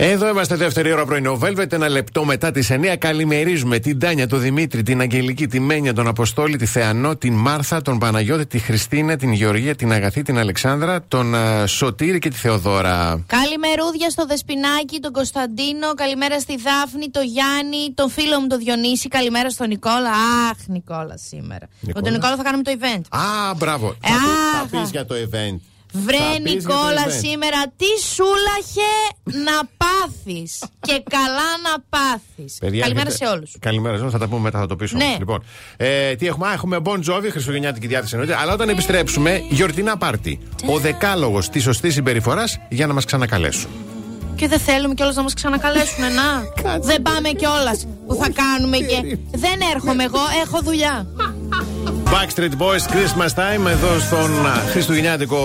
Εδώ 0.00 0.28
είμαστε 0.28 0.56
δεύτερη 0.56 0.92
ώρα 0.92 1.04
πρωινό. 1.04 1.38
Velvet, 1.42 1.72
ένα 1.72 1.88
λεπτό 1.88 2.24
μετά 2.24 2.50
τις 2.50 2.70
9. 2.70 2.96
Καλημερίζουμε 2.98 3.78
την 3.78 3.98
Τάνια, 3.98 4.26
τον 4.26 4.40
Δημήτρη, 4.40 4.82
την 4.82 5.00
Αγγελική, 5.00 5.46
τη 5.46 5.60
Μένια, 5.60 5.94
τον 5.94 6.06
Αποστόλη, 6.06 6.56
τη 6.56 6.66
Θεανό, 6.66 7.16
την 7.16 7.32
Μάρθα, 7.32 7.82
τον 7.82 7.98
Παναγιώτη, 7.98 8.46
τη 8.46 8.58
Χριστίνα, 8.58 9.16
την 9.16 9.32
Γεωργία, 9.32 9.74
την 9.74 9.92
Αγαθή, 9.92 10.22
την 10.22 10.38
Αλεξάνδρα, 10.38 11.04
τον 11.08 11.34
uh, 11.34 11.64
Σωτήρη 11.66 12.18
και 12.18 12.28
τη 12.28 12.36
Θεοδώρα. 12.36 13.24
Καλημερούδια 13.26 14.10
στο 14.10 14.26
Δεσπινάκι, 14.26 15.00
τον 15.00 15.12
Κωνσταντίνο. 15.12 15.94
Καλημέρα 15.94 16.40
στη 16.40 16.56
Δάφνη, 16.56 17.10
τον 17.10 17.24
Γιάννη, 17.24 17.92
τον 17.94 18.10
φίλο 18.10 18.40
μου 18.40 18.46
τον 18.46 18.58
Διονύση. 18.58 19.08
Καλημέρα 19.08 19.50
στον 19.50 19.68
Νικόλα. 19.68 20.10
Αχ, 20.50 20.56
Νικόλα 20.66 21.16
σήμερα. 21.28 21.68
Νικόλα. 21.80 21.94
Με 21.94 22.02
τον 22.02 22.12
Νικόλα 22.12 22.36
θα 22.36 22.42
κάνουμε 22.42 22.62
το 22.62 22.72
event. 22.80 23.02
Α, 23.08 23.54
μπράβο. 23.56 23.88
Ε, 23.88 24.08
θα, 24.08 24.14
α, 24.14 24.68
θα 24.68 24.78
πεις 24.78 24.90
για 24.90 25.06
το 25.06 25.14
event. 25.14 25.58
Βρε 25.92 26.16
Θα 26.16 26.40
πεις 26.42 26.52
για 26.52 26.62
το 26.62 26.74
Νικόλα 26.74 27.04
event. 27.06 27.18
σήμερα 27.24 27.60
τι 27.76 27.86
σούλαχε 28.14 28.92
να 29.44 29.56
πάθεις 29.76 30.58
και 30.80 31.02
καλά 31.10 31.48
να 31.62 31.74
πάθεις 31.88 32.56
Παιδιά, 32.60 32.80
Καλημέρα 32.82 33.08
έχετε- 33.08 33.26
σε 33.26 33.32
όλους 33.34 33.56
Καλημέρα 33.60 33.94
σε 33.94 34.00
όλους, 34.00 34.12
θα 34.12 34.18
τα 34.18 34.26
πούμε 34.28 34.40
μετά, 34.40 34.58
θα 34.58 34.66
το 34.66 34.76
πείσω. 34.76 34.96
Ναι. 34.96 35.04
όμως. 35.04 35.18
Λοιπόν, 35.18 35.44
ε, 35.76 36.14
τι 36.16 36.26
έχουμε, 36.26 36.48
Α, 36.48 36.52
έχουμε 36.52 36.78
Bon 36.84 36.98
Jovi, 37.10 37.28
Χριστουγεννιάτικη 37.30 37.86
διάθεση 37.86 38.14
εννοείται. 38.14 38.36
Αλλά 38.40 38.52
όταν 38.52 38.68
επιστρέψουμε, 38.68 39.42
γιορτινά 39.48 39.96
πάρτι. 39.96 40.38
Ο 40.66 40.78
δεκάλογος 40.78 41.48
της 41.48 41.62
σωστής 41.62 41.94
συμπεριφοράς 41.94 42.58
για 42.68 42.86
να 42.86 42.92
μας 42.92 43.04
ξανακαλέσουν. 43.04 43.70
Και 44.36 44.48
δεν 44.48 44.58
θέλουμε 44.60 44.94
κιόλας 44.94 45.14
να 45.14 45.22
μας 45.22 45.34
ξανακαλέσουν 45.34 46.04
να 46.14 46.42
Δεν 46.90 47.02
πάμε 47.02 47.28
κιόλας 47.28 47.86
που 48.06 48.14
θα 48.14 48.28
κάνουμε 48.30 48.76
και 48.78 49.18
Δεν 49.30 49.60
έρχομαι 49.74 50.04
εγώ, 50.04 50.20
έχω 50.44 50.60
δουλειά 50.62 51.06
Backstreet 52.12 52.52
Boys 52.58 52.92
Christmas 52.92 53.34
Time 53.34 53.66
εδώ 53.66 53.98
στον 53.98 54.46
α, 54.46 54.52
Χριστουγεννιάτικο 54.70 55.38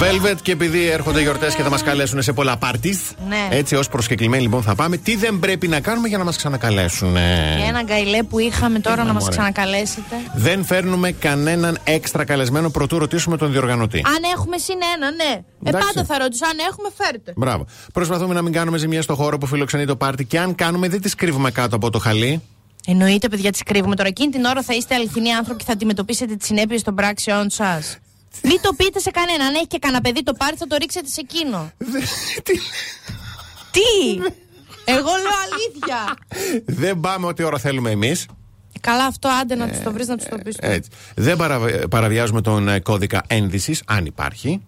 Velvet 0.00 0.36
και 0.42 0.52
επειδή 0.52 0.86
έρχονται 0.86 1.20
γιορτές 1.20 1.54
και 1.54 1.62
θα 1.62 1.70
μας 1.70 1.82
καλέσουν 1.82 2.22
σε 2.22 2.32
πολλά 2.32 2.56
πάρτι. 2.56 2.98
Ναι. 3.28 3.48
Έτσι, 3.50 3.74
ως 3.74 3.88
προσκεκλημένοι 3.88 4.42
λοιπόν 4.42 4.62
θα 4.62 4.74
πάμε. 4.74 4.96
Τι 4.96 5.16
δεν 5.16 5.38
πρέπει 5.38 5.68
να 5.68 5.80
κάνουμε 5.80 6.08
για 6.08 6.18
να 6.18 6.24
μας 6.24 6.36
ξανακαλέσουν. 6.36 7.14
Και 7.14 7.68
ένα 7.68 7.82
γκαιλέ 7.82 8.22
που 8.22 8.38
είχαμε 8.38 8.78
τώρα 8.78 9.04
να 9.04 9.12
μας 9.12 9.22
μωρέ. 9.22 9.36
ξανακαλέσετε 9.36 10.16
Δεν 10.34 10.64
φέρνουμε 10.64 11.10
κανέναν 11.10 11.78
έξτρα 11.84 12.24
καλεσμένο 12.24 12.70
προτού 12.70 12.98
ρωτήσουμε 12.98 13.36
τον 13.36 13.52
διοργανωτή. 13.52 14.02
Αν 14.06 14.30
έχουμε 14.36 14.58
συν 14.58 14.78
ένα, 14.96 15.10
ναι 15.10 15.32
Ε 15.64 15.68
Εντάξει. 15.68 15.86
πάντα 15.86 16.06
θα 16.06 16.18
ρωτήσω, 16.18 16.44
αν 16.44 16.56
έχουμε 16.70 16.88
φέρτε 16.96 17.32
Μπράβο. 17.36 17.66
Προσπαθούμε 17.92 18.34
να 18.34 18.42
μην 18.42 18.52
κάνουμε 18.52 18.78
ζημιά 18.78 19.02
στο 19.02 19.14
χώρο 19.14 19.38
που 19.38 19.46
φιλοξενεί 19.46 19.84
το 19.86 19.96
πάρτι 19.96 20.24
και 20.24 20.38
αν 20.38 20.54
κάνουμε 20.54 20.88
δεν 20.88 21.00
τις 21.00 21.14
κρύβουμε 21.14 21.50
κάτω 21.50 21.76
από 21.76 21.90
το 21.90 21.98
χαλί. 21.98 22.42
Εννοείται, 22.86 23.28
παιδιά, 23.28 23.52
τις 23.52 23.62
κρύβουμε 23.62 23.96
τώρα. 23.96 24.08
Εκείνη 24.08 24.30
την 24.32 24.44
ώρα 24.44 24.62
θα 24.62 24.74
είστε 24.74 24.94
αληθινοί 24.94 25.32
άνθρωποι 25.32 25.58
και 25.58 25.64
θα 25.64 25.72
αντιμετωπίσετε 25.72 26.34
τις 26.36 26.46
συνέπειες 26.46 26.82
των 26.82 26.94
πράξεών 26.94 27.50
σας. 27.50 27.98
Μην 28.42 28.60
το 28.62 28.72
πείτε 28.76 28.98
σε 28.98 29.10
κανέναν. 29.10 29.46
Αν 29.46 29.54
έχει 29.54 29.66
και 29.66 29.78
κανένα 29.78 30.00
παιδί 30.00 30.22
το 30.22 30.32
πάρει, 30.32 30.56
θα 30.56 30.66
το 30.66 30.76
ρίξετε 30.80 31.06
σε 31.08 31.20
εκείνο. 31.20 31.72
Τι! 33.70 34.12
Εγώ 34.84 35.08
λέω 35.08 35.36
αλήθεια. 35.44 36.16
δεν 36.66 37.00
πάμε 37.00 37.26
ό,τι 37.26 37.42
ώρα 37.42 37.58
θέλουμε 37.58 37.90
εμείς. 37.90 38.26
Καλά, 38.80 39.04
αυτό 39.04 39.28
άντε 39.28 39.54
να 39.54 39.68
τους 39.68 39.80
το 39.82 39.92
βρεις 39.92 40.06
να 40.06 40.16
τους 40.16 40.26
το 40.28 40.38
πεις. 40.44 40.56
Έτσι. 40.60 40.90
Δεν 41.16 41.36
παραβ- 41.36 41.86
παραβιάζουμε 41.88 42.40
τον 42.40 42.68
ε, 42.68 42.80
κώδικα 42.80 43.22
ένδυσης, 43.26 43.82
αν 43.86 44.06
υπάρχει. 44.06 44.62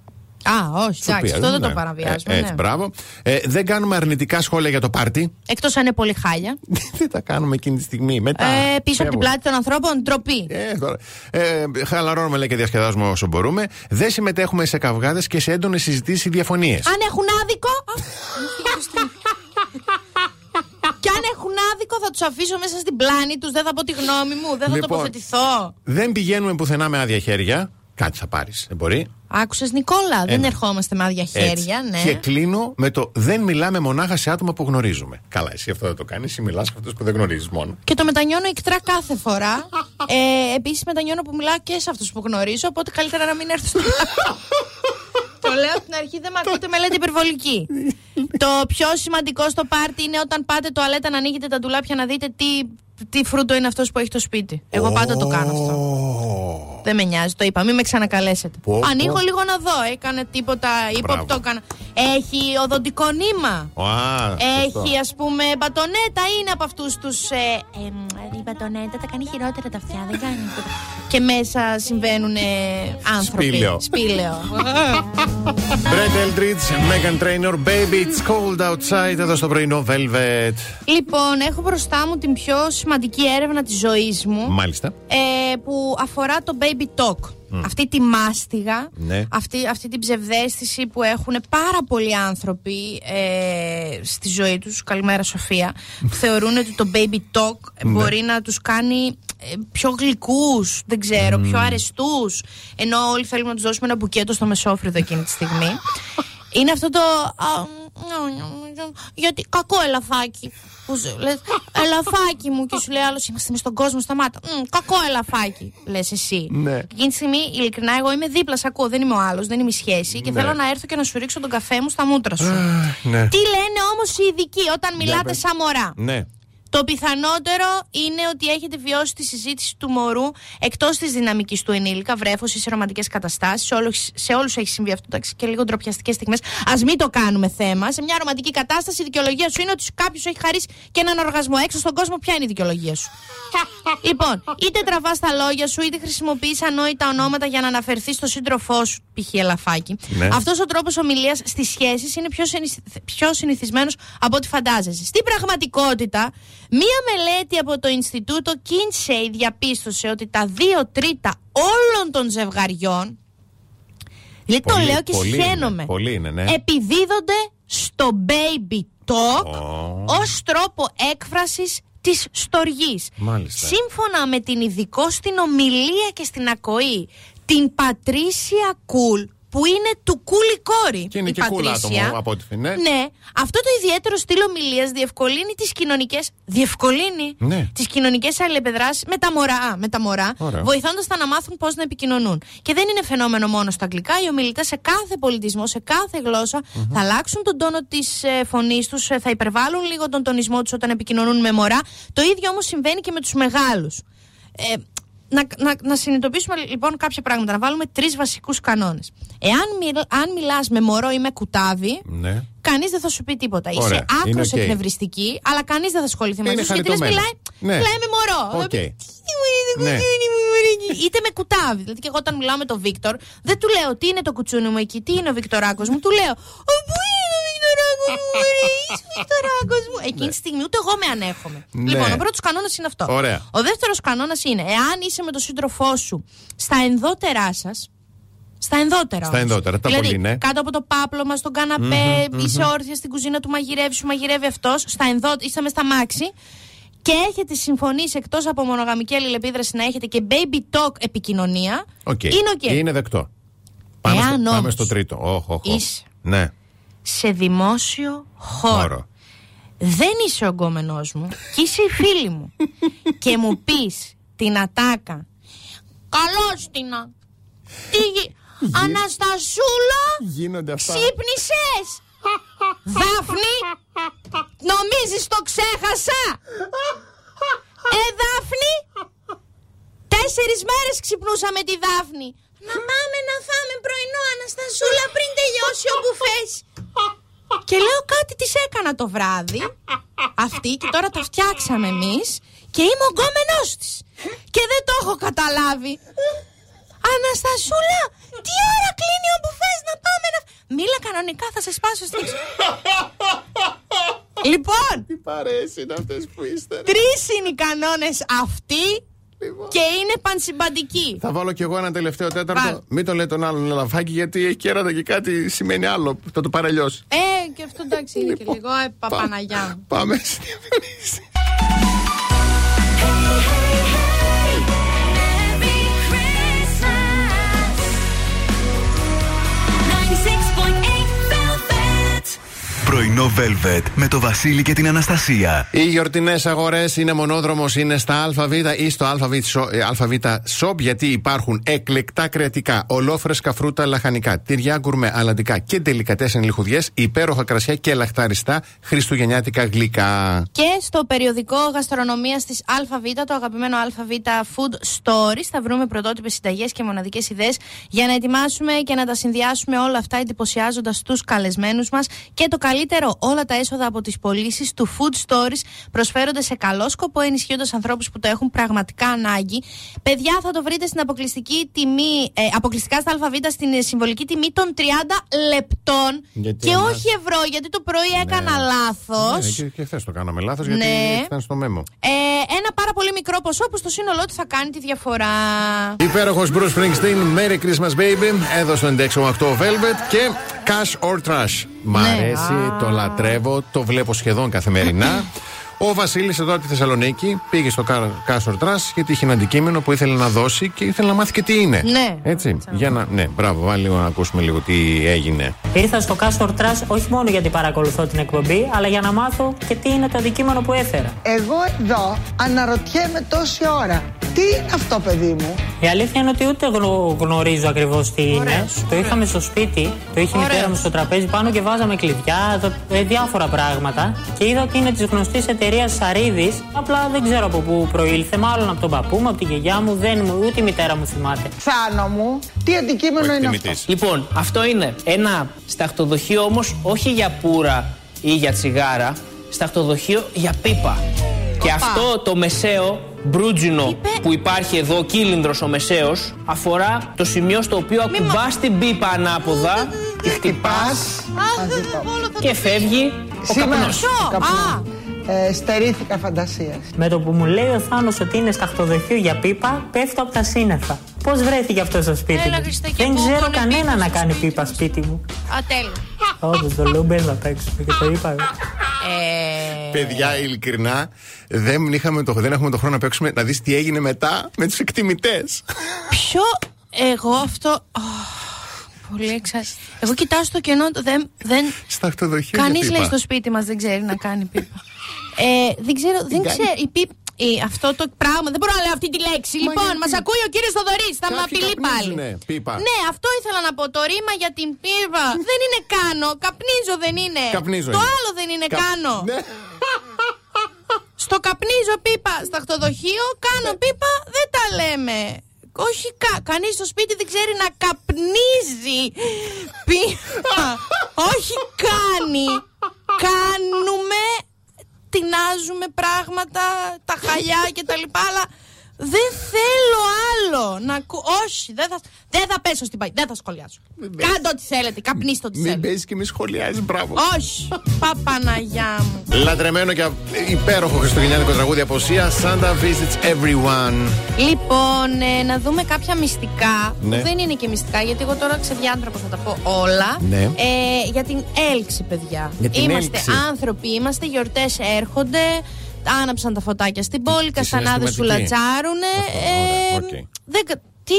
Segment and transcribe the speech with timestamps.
[0.44, 1.66] Α, όχι, εντάξει, Οποία, αυτό δεν ναι.
[1.66, 2.34] το παραβιάζουμε.
[2.34, 2.54] Ε, έτσι, ναι.
[2.54, 2.90] μπράβο.
[3.22, 5.32] Ε, δεν κάνουμε αρνητικά σχόλια για το πάρτι.
[5.46, 6.58] Εκτός αν είναι πολύ χάλια.
[6.98, 8.20] δεν τα κάνουμε εκείνη τη στιγμή.
[8.20, 8.44] Μετά.
[8.44, 9.18] Ε, πίσω από την φεύγουμε.
[9.24, 10.46] πλάτη των ανθρώπων, ντροπή.
[10.48, 10.96] Ε, τώρα.
[11.30, 13.66] Ε, χαλαρώνουμε λέει και διασκεδάζουμε όσο μπορούμε.
[13.90, 16.86] Δεν συμμετέχουμε σε καυγάδες και σε έντονες συζητήσεις ή διαφωνίες.
[16.86, 17.68] Αν έχουν άδικο.
[17.68, 17.94] Α,
[18.40, 19.10] μου φύγει το στόμα.
[21.00, 23.50] Και αν έχουν άδικο, θα τους αφήσω μέσα στην πλάνη τους.
[23.50, 24.48] Δεν θα πω τη γνώμη μου.
[24.58, 24.88] Δεν θα Λοιπόν.
[24.88, 25.74] τοποθετηθώ.
[25.84, 27.70] Δεν πηγαίνουμε πουθενά με άδεια χέρια.
[27.94, 28.64] Κάτι θα πάρεις.
[28.68, 29.06] Δεν μπορεί.
[29.36, 30.46] Άκουσες, Νικόλα, δεν Ένα.
[30.46, 31.38] ερχόμαστε με άδεια Έτσι.
[31.40, 32.02] χέρια, ναι.
[32.02, 35.20] Και κλείνω με το δεν μιλάμε μονάχα σε άτομα που γνωρίζουμε.
[35.28, 36.30] Καλά, εσύ αυτό δεν το κάνεις.
[36.30, 37.76] Εσύ μιλάς σε αυτούς που δεν γνωρίζεις μόνο.
[37.84, 39.68] Και το μετανιώνω ικτρά κάθε φορά.
[40.06, 43.66] ε, Επίσης, μετανιώνω που μιλάω και σε αυτούς που γνωρίζω, οπότε καλύτερα να μην έρθω
[43.66, 43.80] στο
[45.44, 47.66] Το λέω από την αρχή, δεν με ακούτε μελέτη υπερβολική.
[48.38, 52.28] το πιο σημαντικό στο πάρτι είναι όταν πάτε τουαλέτα να ανοίγετε τα ντουλάπια να δείτε
[52.36, 52.46] τι,
[53.08, 54.62] τι φρούτο είναι αυτός που έχει το σπίτι.
[54.70, 55.74] Εγώ πάντα το κάνω αυτό.
[56.84, 57.62] Δεν με νοιάζει, το είπα.
[57.62, 58.58] Μην με ξανακαλέσετε.
[58.62, 58.86] Πω, πω.
[58.90, 59.82] Ανοίγω λίγο να δω.
[59.92, 61.38] Έκανε τίποτα ύποπτο.
[61.42, 61.58] Μπράβο.
[61.94, 62.14] Έκανα.
[62.14, 63.70] Έχει οδοντικό νήμα.
[63.90, 67.30] Α, Έχει ας πούμε μπατονέτα, είναι από αυτούς τους.
[67.30, 67.36] Ε,
[67.76, 70.68] ε, η μπατονέτα τα κάνει χειρότερα τα αυτιά, δεν κάνει τίποτα.
[71.08, 72.40] Και μέσα συμβαίνουν ε,
[73.16, 73.46] άνθρωποι.
[73.46, 73.80] Σπήλαιο.
[73.80, 74.36] Σπήλαιο.
[75.92, 80.52] Brett Eldridge, Megan Trainor, Baby It's Cold Outside εδώ στο πρωινό Velvet.
[80.84, 84.46] λοιπόν, έχω μπροστά μου την πιο σημαντική έρευνα της ζωής μου.
[84.50, 84.88] Μάλιστα.
[85.08, 87.30] ε, που αφορά το baby talk.
[87.64, 89.24] Αυτή τη μάστιγα, Ναι.
[89.30, 95.74] αυτή, αυτή την ψευδέστηση που έχουν πάρα πολλοί άνθρωποι ε, στη ζωή τους, καλημέρα Σοφία,
[96.00, 97.90] που θεωρούν ότι το baby talk ε, Ναι.
[97.90, 102.42] μπορεί να τους κάνει ε, πιο γλυκούς, δεν ξέρω, πιο αρεστούς,
[102.76, 105.68] ενώ όλοι θέλουμε να τους δώσουμε ένα μπουκέτο στο μεσόφρυδο εκείνη τη στιγμή.
[106.56, 107.00] Είναι αυτό το.
[107.36, 107.66] α,
[109.14, 110.52] Γιατί κακό ελαφάκι.
[110.86, 111.36] Που σου λες,
[111.84, 114.40] ελαφάκι μου και σου λέει άλλος είμαστε μες στον κόσμο σταμάτα.
[114.44, 116.48] «Μμ, κακό ελαφάκι, λες εσύ.
[116.50, 116.78] Ναι.
[116.78, 118.88] Και Εκείνη τη στιγμή, ειλικρινά, εγώ είμαι δίπλα, σε ακούω.
[118.88, 120.20] Δεν είμαι ο άλλος, δεν είμαι η σχέση.
[120.20, 120.40] Και Ναι.
[120.40, 122.44] θέλω να έρθω και να σου ρίξω τον καφέ μου στα μούτρα σου.
[123.02, 123.28] ναι.
[123.28, 125.38] Τι λένε όμως οι ειδικοί όταν μιλάτε πες.
[125.38, 126.26] σαν μωρά; Ναι.
[126.76, 130.22] Το πιθανότερο είναι ότι έχετε βιώσει τη συζήτηση του μωρού
[130.58, 133.66] εκτός της δυναμικής του ενήλικα, βρέφωσης σε ρομαντικές καταστάσεις.
[133.66, 136.38] Σε, όλους- σε όλους έχει συμβεί αυτό εντάξει, και λίγο ντροπιαστικές στιγμές.
[136.40, 137.92] Α μην το κάνουμε θέμα.
[137.92, 141.56] Σε μια ρομαντική κατάσταση η δικαιολογία σου είναι ότι κάποιος έχει χαρίσει και έναν οργασμό.
[141.64, 143.10] Έξω στον κόσμο, ποια είναι η δικαιολογία σου;
[144.08, 148.84] λοιπόν, είτε τραβάς τα λόγια σου, είτε χρησιμοποιείς ανόητα ονόματα για να αναφερθείς στο σύντροφό
[148.84, 149.34] σου, π.χ.
[149.34, 149.96] ελαφάκι.
[150.08, 150.28] Ναι.
[150.32, 152.76] Αυτός ο τρόπος ομιλίας στις σχέσεις είναι πιο, συνηθ...
[153.04, 155.04] πιο συνηθισμένος από ό,τι φαντάζεσαι.
[155.04, 156.32] Στην πραγματικότητα,
[156.78, 163.18] μία μελέτη από το Ινστιτούτο Kinsey διαπίστωσε ότι τα δύο τρίτα όλων των ζευγαριών.
[164.46, 165.86] Δηλαδή το Πολύ, λέω και πολύ είναι, σχαίνομαι.
[165.86, 166.42] πολύ είναι, ναι.
[166.42, 170.04] Επιδίδονται στο baby talk Ω.
[170.06, 173.08] ως τρόπο έκφρασης της στοργής.
[173.16, 173.66] Μάλιστα.
[173.66, 177.08] Σύμφωνα με την ειδικό στην ομιλία και στην ακοή,
[177.44, 179.22] την Πατρίσια Κουλ,
[179.54, 181.08] που είναι του κούλι κόρη.
[181.08, 182.02] Και είναι η και κούλα Πατρίσια.
[182.02, 182.80] άτομο, από ό,τι φαίνεται.
[182.80, 183.00] Ναι,
[183.36, 186.18] αυτό το ιδιαίτερο στυλ ομιλίας διευκολύνει τις κοινωνικέ.
[186.44, 187.68] Διευκολύνει Ναι.
[187.74, 189.54] τις κοινωνικές αλληλεπιδράσεις με τα μωρά.
[189.56, 190.62] Α, Με τα μωρά Ωραία.
[190.62, 192.42] βοηθώντας τα να μάθουν πώς να επικοινωνούν.
[192.62, 194.14] Και δεν είναι φαινόμενο μόνο στα αγγλικά.
[194.24, 198.88] Οι ομιλητές σε κάθε πολιτισμό, σε κάθε γλώσσα θα αλλάξουν τον τόνο της ε, φωνής
[198.88, 201.80] τους, θα υπερβάλλουν λίγο τον τονισμό τους όταν επικοινωνούν με μωρά.
[202.12, 204.00] Το ίδιο όμως συμβαίνει και με τους μεγάλους.
[204.56, 204.74] Ε,
[205.34, 209.10] να, να, να συνειδητοποιήσουμε λοιπόν κάποια πράγματα, να βάλουμε τρεις βασικούς κανόνες.
[209.38, 212.44] Εάν μιλ, αν μιλάς με μωρό ή με κουτάβι, Ναι.
[212.60, 213.70] κανείς δεν θα σου πει τίποτα.
[213.74, 214.68] Ωραία, Είσαι άκρως είναι οκ.
[214.68, 217.26] εκνευριστική, αλλά κανείς δεν θα ασχοληθεί μαζί Είναι σου γιατί λες, χαριτωμένο.
[217.26, 217.34] μιλάει,
[217.68, 217.76] Ναι.
[217.80, 218.40] μιλάει με μωρό.
[218.54, 218.60] Οκ.
[218.60, 218.94] Θα πει,
[219.82, 219.98] Ναι.
[221.04, 221.82] Είτε με κουτάβι.
[221.82, 224.68] Δηλαδή και εγώ όταν μιλάω με τον Βίκτορ, δεν του λέω τι είναι το κουτσούνι
[224.68, 225.98] μου εκεί, τι είναι ο Βικτοράκος μου.
[226.04, 226.32] Του λέω
[226.70, 227.23] «Ω, Πού είναι ο
[228.06, 229.98] Βικτοράκο μου, ρε, είσαι ο Βικτοράκο μου.
[230.10, 231.66] Εκείνη τη στιγμή ούτε εγώ με ανέχομαι.
[231.72, 231.90] Ναι.
[231.90, 233.04] Λοιπόν, ο πρώτος κανόνας είναι αυτό.
[233.08, 233.38] Ωραία.
[233.50, 236.24] Ο δεύτερος κανόνας είναι, εάν είσαι με τον σύντροφό σου
[236.56, 237.78] στα ενδότερά σας,
[238.58, 239.24] στα ενδότερα.
[239.24, 239.50] Στα όμως.
[239.50, 240.36] ενδότερα, τα δηλαδή, πολύ, ναι.
[240.36, 244.84] Κάτω από το πάπλωμα, στον καναπέ, είσαι όρθια στην κουζίνα του μαγειρεύεις, σου μαγειρεύει αυτός.
[244.86, 246.32] Στα ενδό, είστε με στ' αμάξι.
[247.02, 251.84] Και έχετε συμφωνήσει εκτός από μονογαμική αλληλεπίδραση να έχετε και baby talk επικοινωνία.
[252.04, 252.22] Οκ.
[252.22, 252.62] Είναι οκ.
[252.62, 253.30] Είναι δεκτό.
[254.00, 255.18] Πάμε, Εάν στο, πάμε όμως στο τρίτο.
[255.20, 255.74] Όχ, όχ, όχ.
[255.74, 256.52] είσαι Ναι.
[257.06, 258.76] Σε δημόσιο χώρο.
[258.78, 259.08] Χώρο.
[259.78, 262.52] Δεν είσαι ο γκόμενός μου και είσαι η φίλη μου.
[263.24, 263.94] και μου πεις
[264.36, 265.26] την ατάκα.
[266.16, 266.88] Καλώς την.
[267.92, 268.34] Τι γι-
[268.84, 270.02] Αναστασούλα,
[270.36, 270.92] Γίνονται αυτά.
[270.94, 271.86] ξύπνησες.
[272.98, 273.54] Δάφνη,
[274.72, 276.22] νομίζεις το ξέχασα;
[278.00, 278.74] Ε, Δάφνη,
[280.14, 282.28] τέσσερις μέρες ξυπνούσα με τη Δάφνη.
[282.68, 286.48] Να πάμε να φάμε πρωινό, Αναστασούλα, πριν τελειώσει ο μπουφές.
[287.64, 289.62] Και λέω κάτι της έκανα το βράδυ
[290.34, 292.38] Αυτή και τώρα τα φτιάξαμε εμείς
[292.74, 293.92] Και είμαι ο γκόμενός της
[294.54, 295.94] Και δεν το έχω καταλάβει
[297.12, 298.02] Αναστασούλα
[298.44, 300.40] Τι ώρα κλείνει ο μπουφές να πάμε να...
[300.76, 302.16] Μίλα κανονικά θα σε σπάσω στη
[304.50, 306.76] Λοιπόν Τι παρέες είναι αυτές που είστε.
[306.90, 309.13] Τρεις είναι οι κανόνες αυτοί Λοιπόν.
[309.68, 312.44] Και είναι πανσυμπαντικοί Θα βάλω κι εγώ ένα τελευταίο Βάλ.
[312.44, 312.82] τέταρτο.
[312.88, 316.18] Μην το λέει τον άλλον λαφάκι γιατί έχει κέρατα και κάτι σημαίνει άλλο.
[316.32, 317.04] Θα το παρελειώσει.
[317.08, 317.16] Ε
[317.56, 319.84] και αυτό εντάξει είναι και Λοιπόν, λίγο ε, Παπαναγιά μου.
[319.88, 321.22] Πάμε στη
[332.84, 335.68] Πρωινό Velvet με το Βασίλη και την Αναστασία.
[335.70, 340.12] Οι γιορτινές αγορές είναι μονόδρομος, είναι στα ΑΒ ή στο ΑΒ
[340.60, 347.44] Shop γιατί υπάρχουν εκλεκτά κρεατικά, ολόφρεσκα φρούτα λαχανικά, τυριά γκουρμέ, αλαντικά και τελικατές λιχουδιές, υπέροχα
[347.44, 350.42] κρασιά και λαχταριστά χριστουγεννιάτικα γλυκά.
[350.52, 354.08] Και στο περιοδικό γαστρονομίας της ΑΒ, το αγαπημένο ΑΒ
[354.56, 357.56] Food Stories, θα βρούμε πρωτότυπες συνταγές και μοναδικές ιδέες
[357.88, 362.06] για να ετοιμάσουμε και να τα συνδυάσουμε όλα αυτά εντυπωσιάζοντας τους καλεσμένους μας.
[362.34, 362.72] Και το καλύτερο,
[363.18, 365.60] όλα τα έσοδα από τις πωλήσεις του Food Stories
[365.90, 369.62] προσφέρονται σε καλό σκοπό, ενισχύοντας ανθρώπους που το έχουν πραγματικά ανάγκη.
[370.02, 374.48] Παιδιά, θα το βρείτε στην αποκλειστική τιμή, ε, αποκλειστικά στα ΑΒ, στην ε, συμβολική τιμή
[374.52, 374.82] των 30
[375.54, 376.10] λεπτών.
[376.32, 379.44] Γιατί και εμάς- όχι ευρώ, γιατί το πρωί έκανα λάθος.
[379.44, 381.22] Ναι, και, και χθες το κάναμε λάθος γιατί Ναι.
[381.24, 381.82] ήταν στο μέμο.
[382.00, 382.08] Ε,
[382.58, 385.26] ένα πάρα πολύ μικρό ποσό που στο σύνολό του θα κάνει τη διαφορά.
[386.00, 390.18] Υπέροχος Bruce Springsteen, Merry Christmas Baby, εδώ στο 96,8 Velvet και
[390.66, 391.64] Cash or Trash.
[391.84, 392.76] Μ' Ναι, αρέσει, α.
[392.80, 395.06] το λατρεύω, το βλέπω σχεδόν καθημερινά.
[395.90, 399.34] Ο Βασίλης εδώ από τη Θεσσαλονίκη πήγε στο Car- Cash or Trash γιατί είχε ένα
[399.34, 401.82] αντικείμενο που ήθελε να δώσει και ήθελε να μάθει και τι είναι.
[401.84, 402.16] Ναι.
[402.22, 402.56] Έτσι.
[402.70, 403.06] Για να.
[403.10, 405.54] Ναι, μπράβο, βάλει λίγο να ακούσουμε λίγο τι έγινε.
[405.74, 409.74] Ήρθα στο Castor Trash όχι μόνο γιατί παρακολουθώ την εκπομπή, αλλά για να μάθω και
[409.74, 411.12] τι είναι το αντικείμενο που έφερα.
[411.22, 414.02] Εγώ εδώ αναρωτιέμαι τόση ώρα.
[414.34, 418.66] Τι είναι αυτό, παιδί μου; Η αλήθεια είναι ότι ούτε γνω- γνωρίζω ακριβώς τι είναι.
[418.90, 419.82] Το είχαμε στο σπίτι,
[420.14, 420.48] το είχε η Ωραίος.
[420.52, 424.14] μητέρα μου στο τραπέζι πάνω και βάζαμε κλειδιά, δο- ε, διάφορα πράγματα.
[424.38, 426.54] Και είδα ότι είναι της γνωστής εταιρείας Σαρίδης.
[426.72, 428.36] Απλά δεν ξέρω από πού προήλθε.
[428.36, 431.06] Μάλλον από τον παππού μου, από τη γιαγιά μου, δεν, μου- ούτε η μητέρα μου
[431.06, 431.48] θυμάται.
[431.58, 433.84] Θάνο μου, τι αντικείμενο είναι αυτό; εκτιμητής.
[433.88, 439.12] Λοιπόν, αυτό είναι ένα σταχτοδοχείο όμως όχι για πουρα ή για τσιγάρα,
[439.50, 440.98] σταχτοδοχείο για πίπα.
[441.62, 447.62] Και αυτό το μεσαίο μπρούτζινο Είπε- που υπάρχει εδώ, κύλινδρος ο μεσαίος, αφορά το σημείο
[447.62, 449.88] στο οποίο ακουμπάς την πίπα ανάποδα,
[450.22, 451.64] τη χτυπάς Αχ,
[452.16, 453.98] όλο θα και το φεύγει ο Σήμερα καπνός.
[453.98, 454.48] Ποιο; καπνός.
[454.50, 454.93] Α.
[455.26, 456.76] Ε, στερήθηκα φαντασίας.
[456.96, 460.42] Με το που μου λέει ο Θάνος ότι είναι σταχτοδοχείο για πίπα, πέφτω από τα
[460.44, 460.98] σύννεφα.
[461.22, 463.96] Πώς βρέθηκε αυτό στο σπίτι Έλα, μου; Χριστέ, και Δεν πού ξέρω κόλλε κανένα πίπα
[463.96, 464.74] να στο κάνει σπίτι πίπα σου.
[464.74, 465.20] σπίτι μου.
[465.54, 465.92] Α, τέλειο.
[466.38, 468.30] Όντως το λέω μπαίνει απ' έξω και το είπα.
[468.30, 471.08] Ε, Παιδιά, ειλικρινά,
[471.48, 474.66] δεν, είχαμε το, δεν έχουμε το χρόνο να παίξουμε να δεις τι έγινε μετά με
[474.66, 475.62] τους εκτιμητές.
[476.10, 476.42] Ποιο
[477.12, 477.70] εγώ αυτό.
[477.92, 478.43] Αχ,
[479.16, 479.76] πολύ εξάρτητη.
[480.00, 481.30] Εγώ κοιτάω στο κενό, το δεν.
[481.50, 481.64] δεν...
[481.96, 482.58] Σταχτοδοχείο.
[482.62, 483.10] Κανεί για λέει πίπα.
[483.10, 484.76] στο σπίτι μας δεν ξέρει να κάνει πίπα.
[485.46, 486.72] ε, δεν ξέρω, δεν ξέρω.
[486.84, 487.16] Η πίπ-
[487.48, 489.56] η- αυτό το πράγμα, δεν μπορώ να λέω αυτή τη λέξη.
[489.66, 491.94] λοιπόν, γιατί; μας ακούει ο κύριος Θοδωρής, θα με Κάποιοι απειλεί πάλι.
[491.96, 492.72] καπνίζουνε, πίπα.
[492.88, 493.82] Ναι, αυτό ήθελα να πω.
[493.96, 495.24] Το ρήμα για την πίπα.
[495.48, 496.28] δεν είναι κάνω.
[496.44, 497.44] Καπνίζω δεν είναι.
[497.58, 498.10] Καπνίζω Το είναι.
[498.14, 499.14] άλλο δεν είναι Κα- κάνω.
[499.30, 499.38] Ναι.
[501.26, 505.18] Στο καπνίζω πίπα σταχτοδοχείο, κάνω πίπα, δεν τα λέμε.
[505.76, 509.02] Όχι, κα, κανείς στο σπίτι δεν ξέρει να καπνίζει
[509.88, 510.78] πίπα.
[511.14, 511.54] Όχι,
[511.86, 512.46] κάνει.
[513.26, 514.22] Κάνουμε,
[515.10, 516.62] τεινάζουμε πράγματα,
[517.04, 518.44] τα χαλιά και τα λοιπά, αλλά
[518.96, 521.22] δεν θέλω άλλο να ακού...
[521.44, 521.98] Όχι, δεν θα,
[522.30, 523.78] δεν θα πέσω στην παγίδα, δεν θα σχολιάσω.
[524.16, 524.26] πες.
[524.26, 525.86] Κάντε ό,τι θέλετε, καπνίστε ό,τι Μην θέλετε.
[525.86, 527.14] παίζει και μη σχολιάζεις, μπράβο.
[527.36, 529.36] Όχι, παπαναγιά μου.
[529.44, 530.08] Λατρεμένο και
[530.48, 532.30] υπέροχο χριστουγεννιάτικο τραγούδι από Σία.
[532.42, 534.08] Santa visits everyone.
[534.36, 536.96] Λοιπόν, ε, να δούμε κάποια μυστικά.
[537.02, 537.16] Ναι.
[537.16, 540.18] Που δεν είναι και μυστικά, γιατί εγώ τώρα ξεδιάντροπος θα τα πω όλα.
[540.28, 540.42] Ναι.
[540.42, 542.52] Ε, για την έλξη, παιδιά.
[542.58, 543.30] Για την είμαστε έλξη.
[543.48, 545.38] άνθρωποι, είμαστε, γιορτές έρχονται.
[546.22, 548.54] Άναψαν τα φωτάκια στην πόλη, καστανάδες σου συναισθηματική.
[548.54, 549.06] λατσάρουνε.
[549.06, 550.28] Αυτό, Ε, ωραία, οκ.
[550.44, 551.14] δεν, κα- τι,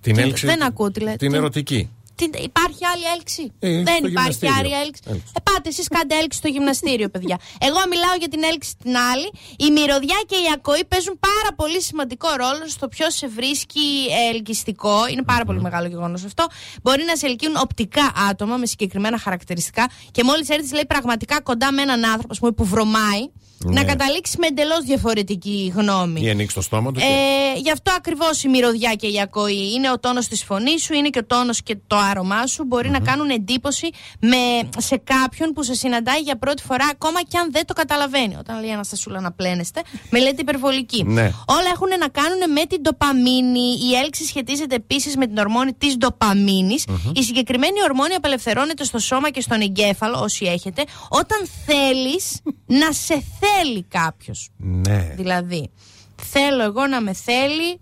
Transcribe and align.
Την 0.00 0.14
τι- 0.14 0.20
έλξη. 0.22 0.46
Δεν 0.46 0.62
ακούω 0.64 0.90
τι 0.90 1.00
λέτε. 1.00 1.16
Την 1.16 1.30
Τι- 1.30 1.36
ερωτική. 1.36 1.90
τι, 2.14 2.24
υπάρχει 2.42 2.84
άλλη 2.94 3.04
έλξη; 3.16 3.52
Ε, 3.58 3.68
δεν 3.68 3.82
στο 3.82 3.90
υπάρχει 3.92 4.08
γυμναστήριο. 4.08 4.54
άλλη 4.58 4.72
έλξη. 4.84 5.00
Έλξη. 5.06 5.22
Ε, 5.36 5.40
πάτε 5.50 5.68
εσείς 5.68 5.88
κάντε 5.88 6.14
έλξη 6.16 6.38
στο 6.38 6.48
γυμναστήριο, 6.48 7.08
παιδιά. 7.08 7.38
Εγώ 7.60 7.76
μιλάω 7.90 8.14
για 8.18 8.28
την 8.28 8.42
έλξη 8.52 8.72
την 8.82 8.96
άλλη. 8.96 9.28
Η 9.66 9.70
μυρωδιά 9.70 10.18
και 10.26 10.34
η 10.34 10.46
ακοή 10.54 10.84
παίζουν 10.84 11.18
πάρα 11.18 11.50
πολύ 11.56 11.82
σημαντικό 11.82 12.28
ρόλο 12.36 12.68
στο 12.68 12.88
ποιος 12.88 13.14
σε 13.14 13.28
βρίσκει 13.28 13.86
ελκυστικό. 14.32 14.96
Είναι 15.10 15.22
πάρα 15.22 15.44
πολύ 15.44 15.60
μεγάλο 15.60 15.86
γεγονός 15.88 16.24
αυτό. 16.24 16.46
Μπορεί 16.82 17.04
να 17.04 17.16
σε 17.16 17.26
ελκύουν 17.26 17.56
οπτικά 17.56 18.12
άτομα 18.30 18.56
με 18.56 18.66
συγκεκριμένα 18.66 19.18
χαρακτηριστικά 19.18 19.90
και 20.10 20.24
μόλις 20.24 20.48
έρθεις, 20.48 20.72
λέει 20.72 20.86
πραγματικά 20.86 21.40
κοντά 21.40 21.72
με 21.72 21.82
έναν 21.82 22.04
άνθρωπο 22.04 22.28
ας 22.32 22.38
πούμε, 22.38 22.52
που 22.52 22.64
βρωμάει, 22.64 23.22
Ναι. 23.64 23.72
να 23.80 23.84
καταλήξει 23.84 24.36
με 24.40 24.46
εντελώς 24.46 24.84
διαφορετική 24.84 25.72
γνώμη. 25.76 26.20
Ή 26.22 26.30
ανοίξει 26.30 26.54
το 26.54 26.60
στόμα 26.62 26.92
του. 26.92 27.00
και- 27.00 27.04
Ε, 27.06 27.58
γι' 27.58 27.70
αυτό 27.70 27.92
ακριβώς 27.96 28.42
η 28.42 28.48
μυρωδιά 28.48 28.94
και 28.94 29.06
η 29.06 29.20
ακοή 29.20 29.72
είναι 29.72 29.90
ο 29.90 29.98
τόνος 29.98 30.28
της 30.28 30.42
φωνής 30.44 30.82
σου, 30.82 30.94
είναι 30.94 31.08
και 31.08 31.18
ο 31.18 31.24
τόνος 31.24 31.62
και 31.62 31.76
το 31.86 31.96
άρωμά 31.96 32.46
σου. 32.46 32.64
μπορει 32.64 32.90
να 32.90 33.00
κάνουν 33.00 33.30
εντύπωση 33.30 33.88
με, 34.20 34.36
σε 34.78 34.96
κάποιον 35.04 35.52
που 35.52 35.62
σε 35.62 35.74
συναντάει 35.74 36.20
για 36.20 36.36
πρώτη 36.38 36.62
φορά, 36.62 36.84
ακόμα 36.90 37.22
και 37.22 37.38
αν 37.38 37.52
δεν 37.52 37.66
το 37.66 37.72
καταλαβαίνει. 37.74 38.36
Όταν 38.38 38.60
λέει 38.60 38.70
Αναστασούλα 38.70 39.20
να 39.20 39.32
πλένεστε, 39.32 39.82
με 40.12 40.18
λέτε 40.18 40.40
υπερβολική. 40.40 41.02
Ναι. 41.04 41.22
Όλα 41.46 41.68
έχουν 41.72 41.88
να 42.00 42.08
κάνουν 42.08 42.52
με 42.52 42.64
την 42.66 42.80
ντοπαμίνη. 42.82 43.60
Η 43.90 43.94
έλξη 44.04 44.24
σχετίζεται 44.24 44.74
επίσης 44.74 45.16
με 45.16 45.26
την 45.26 45.38
ορμόνη 45.38 45.72
της 45.74 45.96
ντοπαμίνης. 45.96 46.84
Η 47.14 47.22
συγκεκριμένη 47.22 47.82
ορμόνη 47.82 48.14
απελευθερώνεται 48.14 48.84
στο 48.84 48.98
σώμα 48.98 49.30
και 49.30 49.40
στον 49.40 49.60
εγκέφαλο, 49.60 50.18
όσοι 50.20 50.44
έχετε, 50.44 50.84
όταν 51.08 51.38
θέλεις 51.66 52.40
να 52.66 52.92
σε 52.92 53.14
θέλει 53.14 53.44
κάποιος. 53.88 54.48
Ναι. 54.56 55.12
Δηλαδή, 55.16 55.70
θέλω 56.22 56.62
εγώ 56.62 56.86
να 56.86 57.00
με 57.00 57.12
θέλει, 57.12 57.78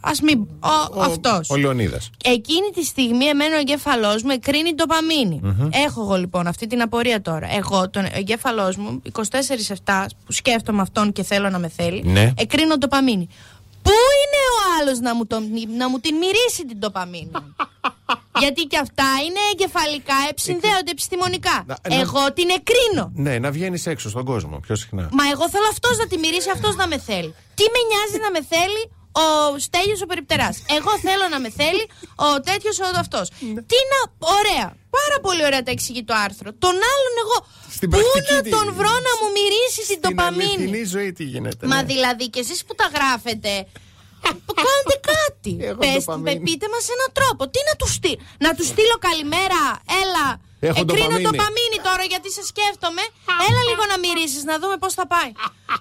ας 0.00 0.20
μην. 0.20 0.46
Ο, 0.94 1.00
αυτός. 1.02 1.50
Ο 1.50 1.56
Λεωνίδας. 1.56 2.10
Εκείνη 2.24 2.70
τη 2.74 2.84
στιγμή 2.84 3.24
εμένα 3.24 3.56
ο 3.56 3.58
εγκέφαλός 3.58 4.22
μου 4.22 4.30
εκρίνει 4.30 4.74
ντοπαμίνη. 4.74 5.40
Έχω 5.86 6.02
εγώ 6.02 6.16
λοιπόν 6.16 6.46
αυτή 6.46 6.66
την 6.66 6.82
απορία 6.82 7.20
τώρα. 7.22 7.54
Εγώ 7.54 7.90
τον 7.90 8.04
εγκέφαλός 8.12 8.76
μου 8.76 9.02
24-7 9.12 10.06
που 10.26 10.32
σκέφτομαι 10.32 10.80
αυτόν 10.82 11.12
και 11.12 11.22
θέλω 11.22 11.50
να 11.50 11.58
με 11.58 11.68
θέλει, 11.68 12.02
Ναι. 12.04 12.32
εκρίνω 12.36 12.76
ντοπαμίνη. 12.78 13.28
Πού 13.82 13.90
είναι 13.90 14.40
ο 14.56 14.80
άλλος 14.80 14.98
να, 14.98 15.14
μου 15.14 15.26
τον- 15.26 15.48
να 15.76 15.88
μου 15.88 15.98
την 15.98 16.16
μυρίσει 16.16 16.64
την 16.68 16.78
ντοπαμίνη; 16.78 17.30
Γιατί 18.38 18.62
και 18.62 18.78
αυτά 18.78 19.08
είναι 19.26 19.40
εγκεφαλικά, 19.52 20.14
συνδέονται 20.34 20.90
επιστημονικά. 20.96 21.56
Να- 21.66 21.78
να- 21.88 22.00
Εγώ 22.00 22.32
την 22.32 22.48
εκρίνω. 22.58 23.04
Ναι, 23.14 23.38
να 23.38 23.50
βγαίνεις 23.50 23.86
έξω 23.86 24.08
στον 24.08 24.24
κόσμο 24.24 24.56
πιο 24.66 24.74
συχνά. 24.82 25.08
Μα 25.18 25.24
εγώ 25.32 25.44
θέλω 25.54 25.68
αυτός 25.70 25.94
να 26.02 26.06
τη 26.06 26.16
μυρίσει, 26.18 26.50
αυτός 26.50 26.74
να 26.76 26.86
με 26.92 26.98
θέλει. 26.98 27.34
Τι 27.58 27.64
με 27.74 27.80
νοιάζει 27.90 28.18
να 28.26 28.30
με 28.36 28.40
θέλει 28.54 28.82
ο 29.24 29.58
Στέλιος 29.66 30.00
ο 30.02 30.06
περιπτεράς; 30.06 30.54
Εγώ 30.78 30.92
θέλω 31.06 31.24
να 31.34 31.38
με 31.44 31.50
θέλει 31.60 31.84
ο 32.26 32.40
τέτοιος 32.48 32.78
ο 32.78 32.84
αυτός. 33.04 33.26
Τι 33.70 33.78
να. 33.92 34.00
Ωραία. 34.38 34.66
Πάρα 34.98 35.16
πολύ 35.22 35.42
ωραία 35.48 35.62
τα 35.62 35.70
εξηγεί 35.70 36.04
το 36.04 36.14
άρθρο. 36.26 36.48
Τον 36.64 36.74
άλλον 36.92 37.14
εγώ. 37.24 37.38
Στην 37.76 37.90
Πού 37.90 37.96
πρακτική 37.98 38.32
να 38.34 38.40
τι- 38.42 38.50
τον 38.50 38.66
βρω 38.78 38.94
να 39.08 39.12
μου 39.20 39.28
μυρίσει 39.36 39.82
την 39.86 39.98
Στην 39.98 40.00
τοπαμίνη. 40.00 40.44
αληθινή 40.44 40.84
ζωή 40.84 41.12
τι 41.12 41.24
γίνεται. 41.24 41.66
Μα 41.66 41.76
ναι. 41.76 41.82
δηλαδή 41.92 42.28
και 42.30 42.40
εσείς 42.40 42.64
που 42.64 42.74
τα 42.74 42.86
γράφετε. 42.94 43.66
Κάντε 44.66 44.96
κάτι. 45.12 45.52
Έχω 45.68 45.78
Πες, 45.84 45.92
ντοπαμίνη. 46.04 46.24
πε- 46.28 46.40
πείτε 46.46 46.66
μας 46.74 46.84
έναν 46.94 47.10
τρόπο. 47.18 47.42
Τι 47.54 47.60
να 47.68 47.74
τους 47.80 47.92
στείλω. 47.98 48.20
Να 48.44 48.50
τους 48.56 48.66
στείλω 48.72 48.96
καλημέρα. 49.08 49.62
Έλα. 50.02 50.26
Έχω 50.68 50.80
Εκρίνω 50.82 51.06
ντοπαμίνη. 51.06 51.22
ντοπαμίνη 51.28 51.78
τώρα 51.88 52.04
γιατί 52.12 52.28
σε 52.36 52.42
σκέφτομαι. 52.50 53.02
Έλα 53.46 53.60
λίγο 53.70 53.82
να 53.92 53.96
μυρίσει 54.04 54.38
να 54.50 54.54
δούμε 54.60 54.76
πώς 54.82 54.92
θα 54.98 55.04
πάει. 55.14 55.30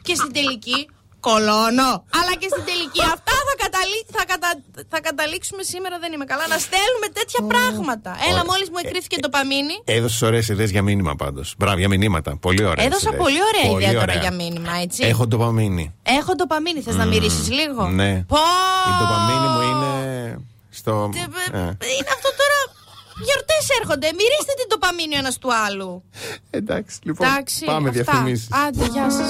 και 0.06 0.16
στην 0.20 0.32
τελική. 0.38 0.80
Κολώνω. 1.28 1.92
Αλλά 2.20 2.34
και 2.42 2.48
στην 2.54 2.64
τελική. 2.70 3.02
Αυτά 3.16 3.36
θα, 3.48 3.54
καταλή- 3.66 4.08
θα, 4.18 4.24
κατα- 4.32 4.62
θα 4.94 5.00
καταλήξουμε 5.08 5.64
σήμερα. 5.72 5.96
Δεν 6.04 6.12
είμαι 6.14 6.26
καλά. 6.32 6.46
Να 6.54 6.58
στέλνουμε 6.68 7.08
τέτοια 7.18 7.42
πράγματα. 7.54 8.12
Έλα, 8.30 8.42
μόλις 8.52 8.68
μου 8.72 8.80
εκρήθηκε 8.84 9.16
ντοπαμίνη. 9.22 9.76
Έδωσες 9.98 10.22
ωραίες 10.22 10.48
ιδέες 10.54 10.72
για 10.76 10.82
μήνυμα 10.90 11.14
πάντως. 11.24 11.48
Μπράβο, 11.58 11.78
για 11.84 11.88
μηνύματα. 11.94 12.30
Πολύ 12.46 12.64
ωραία. 12.72 12.86
Έδωσα 12.86 13.12
πολύ 13.24 13.40
ωραία 13.50 13.68
ιδέα 13.78 14.00
τώρα 14.00 14.16
για 14.26 14.34
μήνυμα, 14.42 14.74
έτσι. 14.86 15.00
Έχω 15.12 15.24
ντοπαμίνη. 15.28 15.86
Έχω 16.20 16.32
ντοπαμίνη. 16.36 16.80
Θες 16.82 16.96
να 16.96 17.06
μυρίσει 17.06 17.52
λίγο; 17.52 17.88
Ναι. 17.88 18.12
Πω! 18.28 18.38
Η 18.90 18.92
ντοπαμίνη 19.00 19.48
μου 19.54 19.62
είναι 19.72 19.92
στο. 20.70 21.10
Τε- 21.14 21.56
Ε, 21.56 21.58
Είναι 21.98 22.12
αυτό 22.18 22.30
τώρα. 22.42 22.60
Γιορτές 23.28 23.64
έρχονται. 23.82 24.08
Μυρίστε 24.20 24.54
την 24.60 24.68
ντοπαμίνη 24.70 25.16
ο 25.16 25.18
ένας 25.18 25.38
του 25.38 25.50
άλλου. 25.66 26.04
Εντάξει, 26.50 27.00
λοιπόν. 27.04 27.28
Εντάξει. 27.28 27.66
Πάμε 27.66 27.90
αυτά. 27.90 28.02
διαφημίσεις. 28.04 28.48
Άντε, 28.68 28.86
γεια 28.86 29.10
σας. 29.12 29.30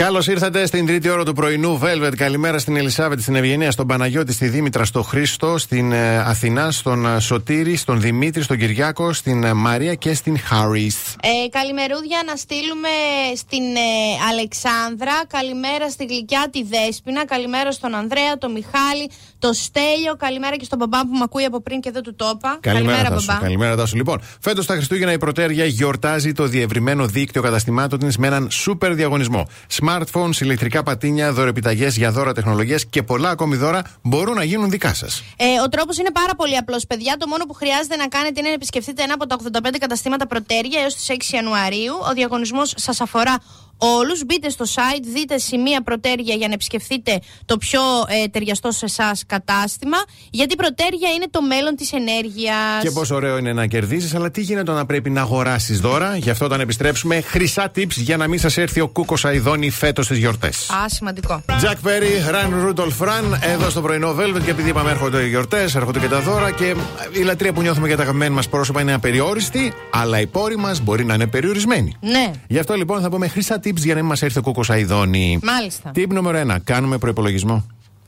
Καλώς 0.00 0.26
ήρθατε 0.26 0.66
στην 0.66 0.86
τρίτη 0.86 1.08
ώρα 1.08 1.24
του 1.24 1.32
πρωινού 1.32 1.80
Velvet. 1.82 2.12
Καλημέρα 2.16 2.58
στην 2.58 2.76
Ελισάβετ, 2.76 3.20
στην 3.20 3.34
Ευγενία, 3.34 3.70
στον 3.70 3.86
Παναγιώτη, 3.86 4.32
στη 4.32 4.48
Δήμητρα, 4.48 4.84
στον 4.84 5.04
Χρήστο, 5.04 5.58
στην 5.58 5.92
ε, 5.92 6.18
Αθηνά, 6.18 6.70
στον 6.70 7.06
ε, 7.06 7.20
Σωτήρη, 7.20 7.76
στον 7.76 8.00
Δημήτρη, 8.00 8.42
στον 8.42 8.58
Κυριάκο, 8.58 9.12
στην 9.12 9.44
ε, 9.44 9.52
Μαρία 9.52 9.94
και 9.94 10.14
στην 10.14 10.38
Χάρις. 10.38 10.96
Ε, 11.22 11.48
καλημερούδια 11.48 12.22
να 12.26 12.36
στείλουμε 12.36 12.88
στην 13.36 13.62
ε, 13.62 13.88
Αλεξάνδρα. 14.30 15.12
Καλημέρα 15.28 15.90
στη 15.90 16.04
γλυκιά 16.04 16.48
τη 16.50 16.64
Δέσποινα. 16.64 17.26
Καλημέρα 17.26 17.72
στον 17.72 17.94
Ανδρέα, 17.94 18.38
τον 18.38 18.52
Μιχάλη, 18.52 19.10
τον 19.38 19.52
Στέλιο. 19.52 20.16
Καλημέρα 20.18 20.56
και 20.56 20.64
στον 20.64 20.78
μπαμπά 20.78 21.00
που 21.00 21.12
με 21.12 21.22
ακούει 21.24 21.44
από 21.44 21.60
πριν 21.60 21.80
και 21.80 21.90
δεν 21.90 22.02
του 22.02 22.14
το 22.14 22.32
είπα. 22.34 22.58
Καλημέρα, 22.60 23.08
Τάσο. 23.08 23.24
μπαμπά. 23.26 23.40
Καλημέρα, 23.40 23.76
Τάσο. 23.76 23.96
Λοιπόν, 23.96 24.20
φέτος 24.40 24.66
τα 24.66 24.74
Χριστούγεννα 24.74 25.12
η 25.12 25.18
Πρωτέρια 25.18 25.64
γιορτάζει 25.64 26.32
το 26.32 26.46
διευρυμένο 26.46 27.06
δίκτυο 27.06 27.42
καταστημάτων 27.42 27.98
της 27.98 28.16
με 28.18 28.26
έναν 28.26 28.50
σούπερ 28.50 28.94
διαγωνισμό. 28.94 29.48
Smartphones, 29.90 30.40
ηλεκτρικά 30.40 30.82
πατίνια, 30.82 31.32
δωρεπιταγές 31.32 31.96
για 31.96 32.10
δώρα 32.12 32.32
τεχνολογίας 32.32 32.86
και 32.86 33.02
πολλά 33.02 33.30
ακόμη 33.30 33.56
δώρα 33.56 33.82
μπορούν 34.02 34.34
να 34.34 34.44
γίνουν 34.44 34.70
δικά 34.70 34.94
σας. 34.94 35.22
Ε, 35.36 35.60
ο 35.64 35.68
τρόπος 35.68 35.98
είναι 35.98 36.10
πάρα 36.10 36.34
πολύ 36.34 36.56
απλός, 36.56 36.86
παιδιά. 36.86 37.16
Το 37.18 37.26
μόνο 37.26 37.44
που 37.44 37.52
χρειάζεται 37.52 37.96
να 37.96 38.08
κάνετε 38.08 38.40
είναι 38.40 38.48
να 38.48 38.54
επισκεφτείτε 38.54 39.02
ένα 39.02 39.14
από 39.14 39.26
τα 39.26 39.36
85 39.36 39.78
καταστήματα 39.78 40.26
Πρωτέρια 40.26 40.80
έως 40.80 40.94
τις 40.94 41.08
6 41.08 41.34
Ιανουαρίου. 41.34 41.94
Ο 42.10 42.12
διαγωνισμός 42.12 42.72
σας 42.76 43.00
αφορά 43.00 43.38
όλους. 43.80 44.24
Μπείτε 44.24 44.48
στο 44.50 44.64
site, 44.74 45.04
δείτε 45.14 45.38
σημεία 45.38 45.82
προτέρια 45.82 46.34
για 46.34 46.48
να 46.48 46.54
επισκεφθείτε 46.54 47.20
το 47.44 47.56
πιο 47.56 47.80
ε, 48.06 48.28
ταιριαστό 48.28 48.70
σε 48.70 48.84
εσάς 48.84 49.22
κατάστημα. 49.26 49.96
Γιατί 50.30 50.54
προτέρια 50.56 51.10
είναι 51.10 51.26
το 51.30 51.42
μέλλον 51.42 51.76
της 51.76 51.92
ενέργειας. 51.92 52.82
Και 52.82 52.90
πόσο 52.90 53.14
ωραίο 53.14 53.38
είναι 53.38 53.52
να 53.52 53.66
κερδίζεις, 53.66 54.14
αλλά 54.14 54.30
τι 54.30 54.40
γίνεται 54.40 54.70
όταν 54.70 54.86
πρέπει 54.86 55.10
να 55.10 55.20
αγοράσεις 55.20 55.80
δώρα; 55.80 56.16
Γι' 56.16 56.30
αυτό 56.30 56.44
όταν 56.44 56.60
επιστρέψουμε, 56.60 57.20
χρυσά 57.20 57.70
tips 57.76 57.96
για 57.96 58.16
να 58.16 58.28
μην 58.28 58.38
σας 58.38 58.56
έρθει 58.56 58.80
ο 58.80 58.88
κούκος 58.88 59.24
Αϊδόνη 59.24 59.70
φέτος 59.70 60.04
στις 60.04 60.18
γιορτές. 60.18 60.70
Α, 60.70 60.88
σημαντικό. 60.88 61.42
Jack 61.46 61.86
Perry, 61.86 62.34
Run 62.34 62.68
Rudolph 62.68 63.06
Run, 63.06 63.38
εδώ 63.40 63.70
στο 63.70 63.80
πρωινό 63.80 64.14
Velvet. 64.18 64.40
Και 64.44 64.50
επειδή 64.50 64.68
είπαμε 64.68 64.90
έρχονται 64.90 65.22
οι 65.22 65.28
γιορτές, 65.28 65.74
έρχονται 65.74 65.98
και 65.98 66.08
τα 66.08 66.20
δώρα 66.20 66.50
και 66.50 66.74
η 67.12 67.22
λατρεία 67.22 67.52
που 67.52 67.62
νιώθουμε 67.62 67.86
για 67.86 67.96
τα 67.96 68.02
αγαπημένα 68.02 68.34
μας 68.34 68.48
πρόσωπα 68.48 68.80
είναι 68.80 68.92
απεριόριστη, 68.92 69.72
αλλά 69.90 70.20
οι 70.20 70.26
πόροι 70.26 70.56
μας 70.56 70.80
μπορεί 70.80 71.04
να 71.04 71.14
είναι 71.14 71.26
περιορισμένοι. 71.26 71.96
Ναι, 72.00 72.30
Γι' 72.48 72.58
αυτό 72.58 72.74
λοιπόν 72.74 73.00
θα 73.00 73.10
πούμε 73.10 73.28
χρυσά 73.28 73.60
tips 73.64 73.69
για 73.76 73.94
να 73.94 74.00
μην 74.00 74.08
μας 74.08 74.22
έρθει 74.22 74.38
ο 74.38 74.42
κούκο 74.42 74.62
Αϊδόνη. 74.68 75.38
μάλιστα. 75.42 75.90
Tip 75.94 76.08
νούμερο 76.08 76.52
1. 76.54 76.56
Κάνουμε 76.64 76.98
προπολογισμό. 76.98 77.54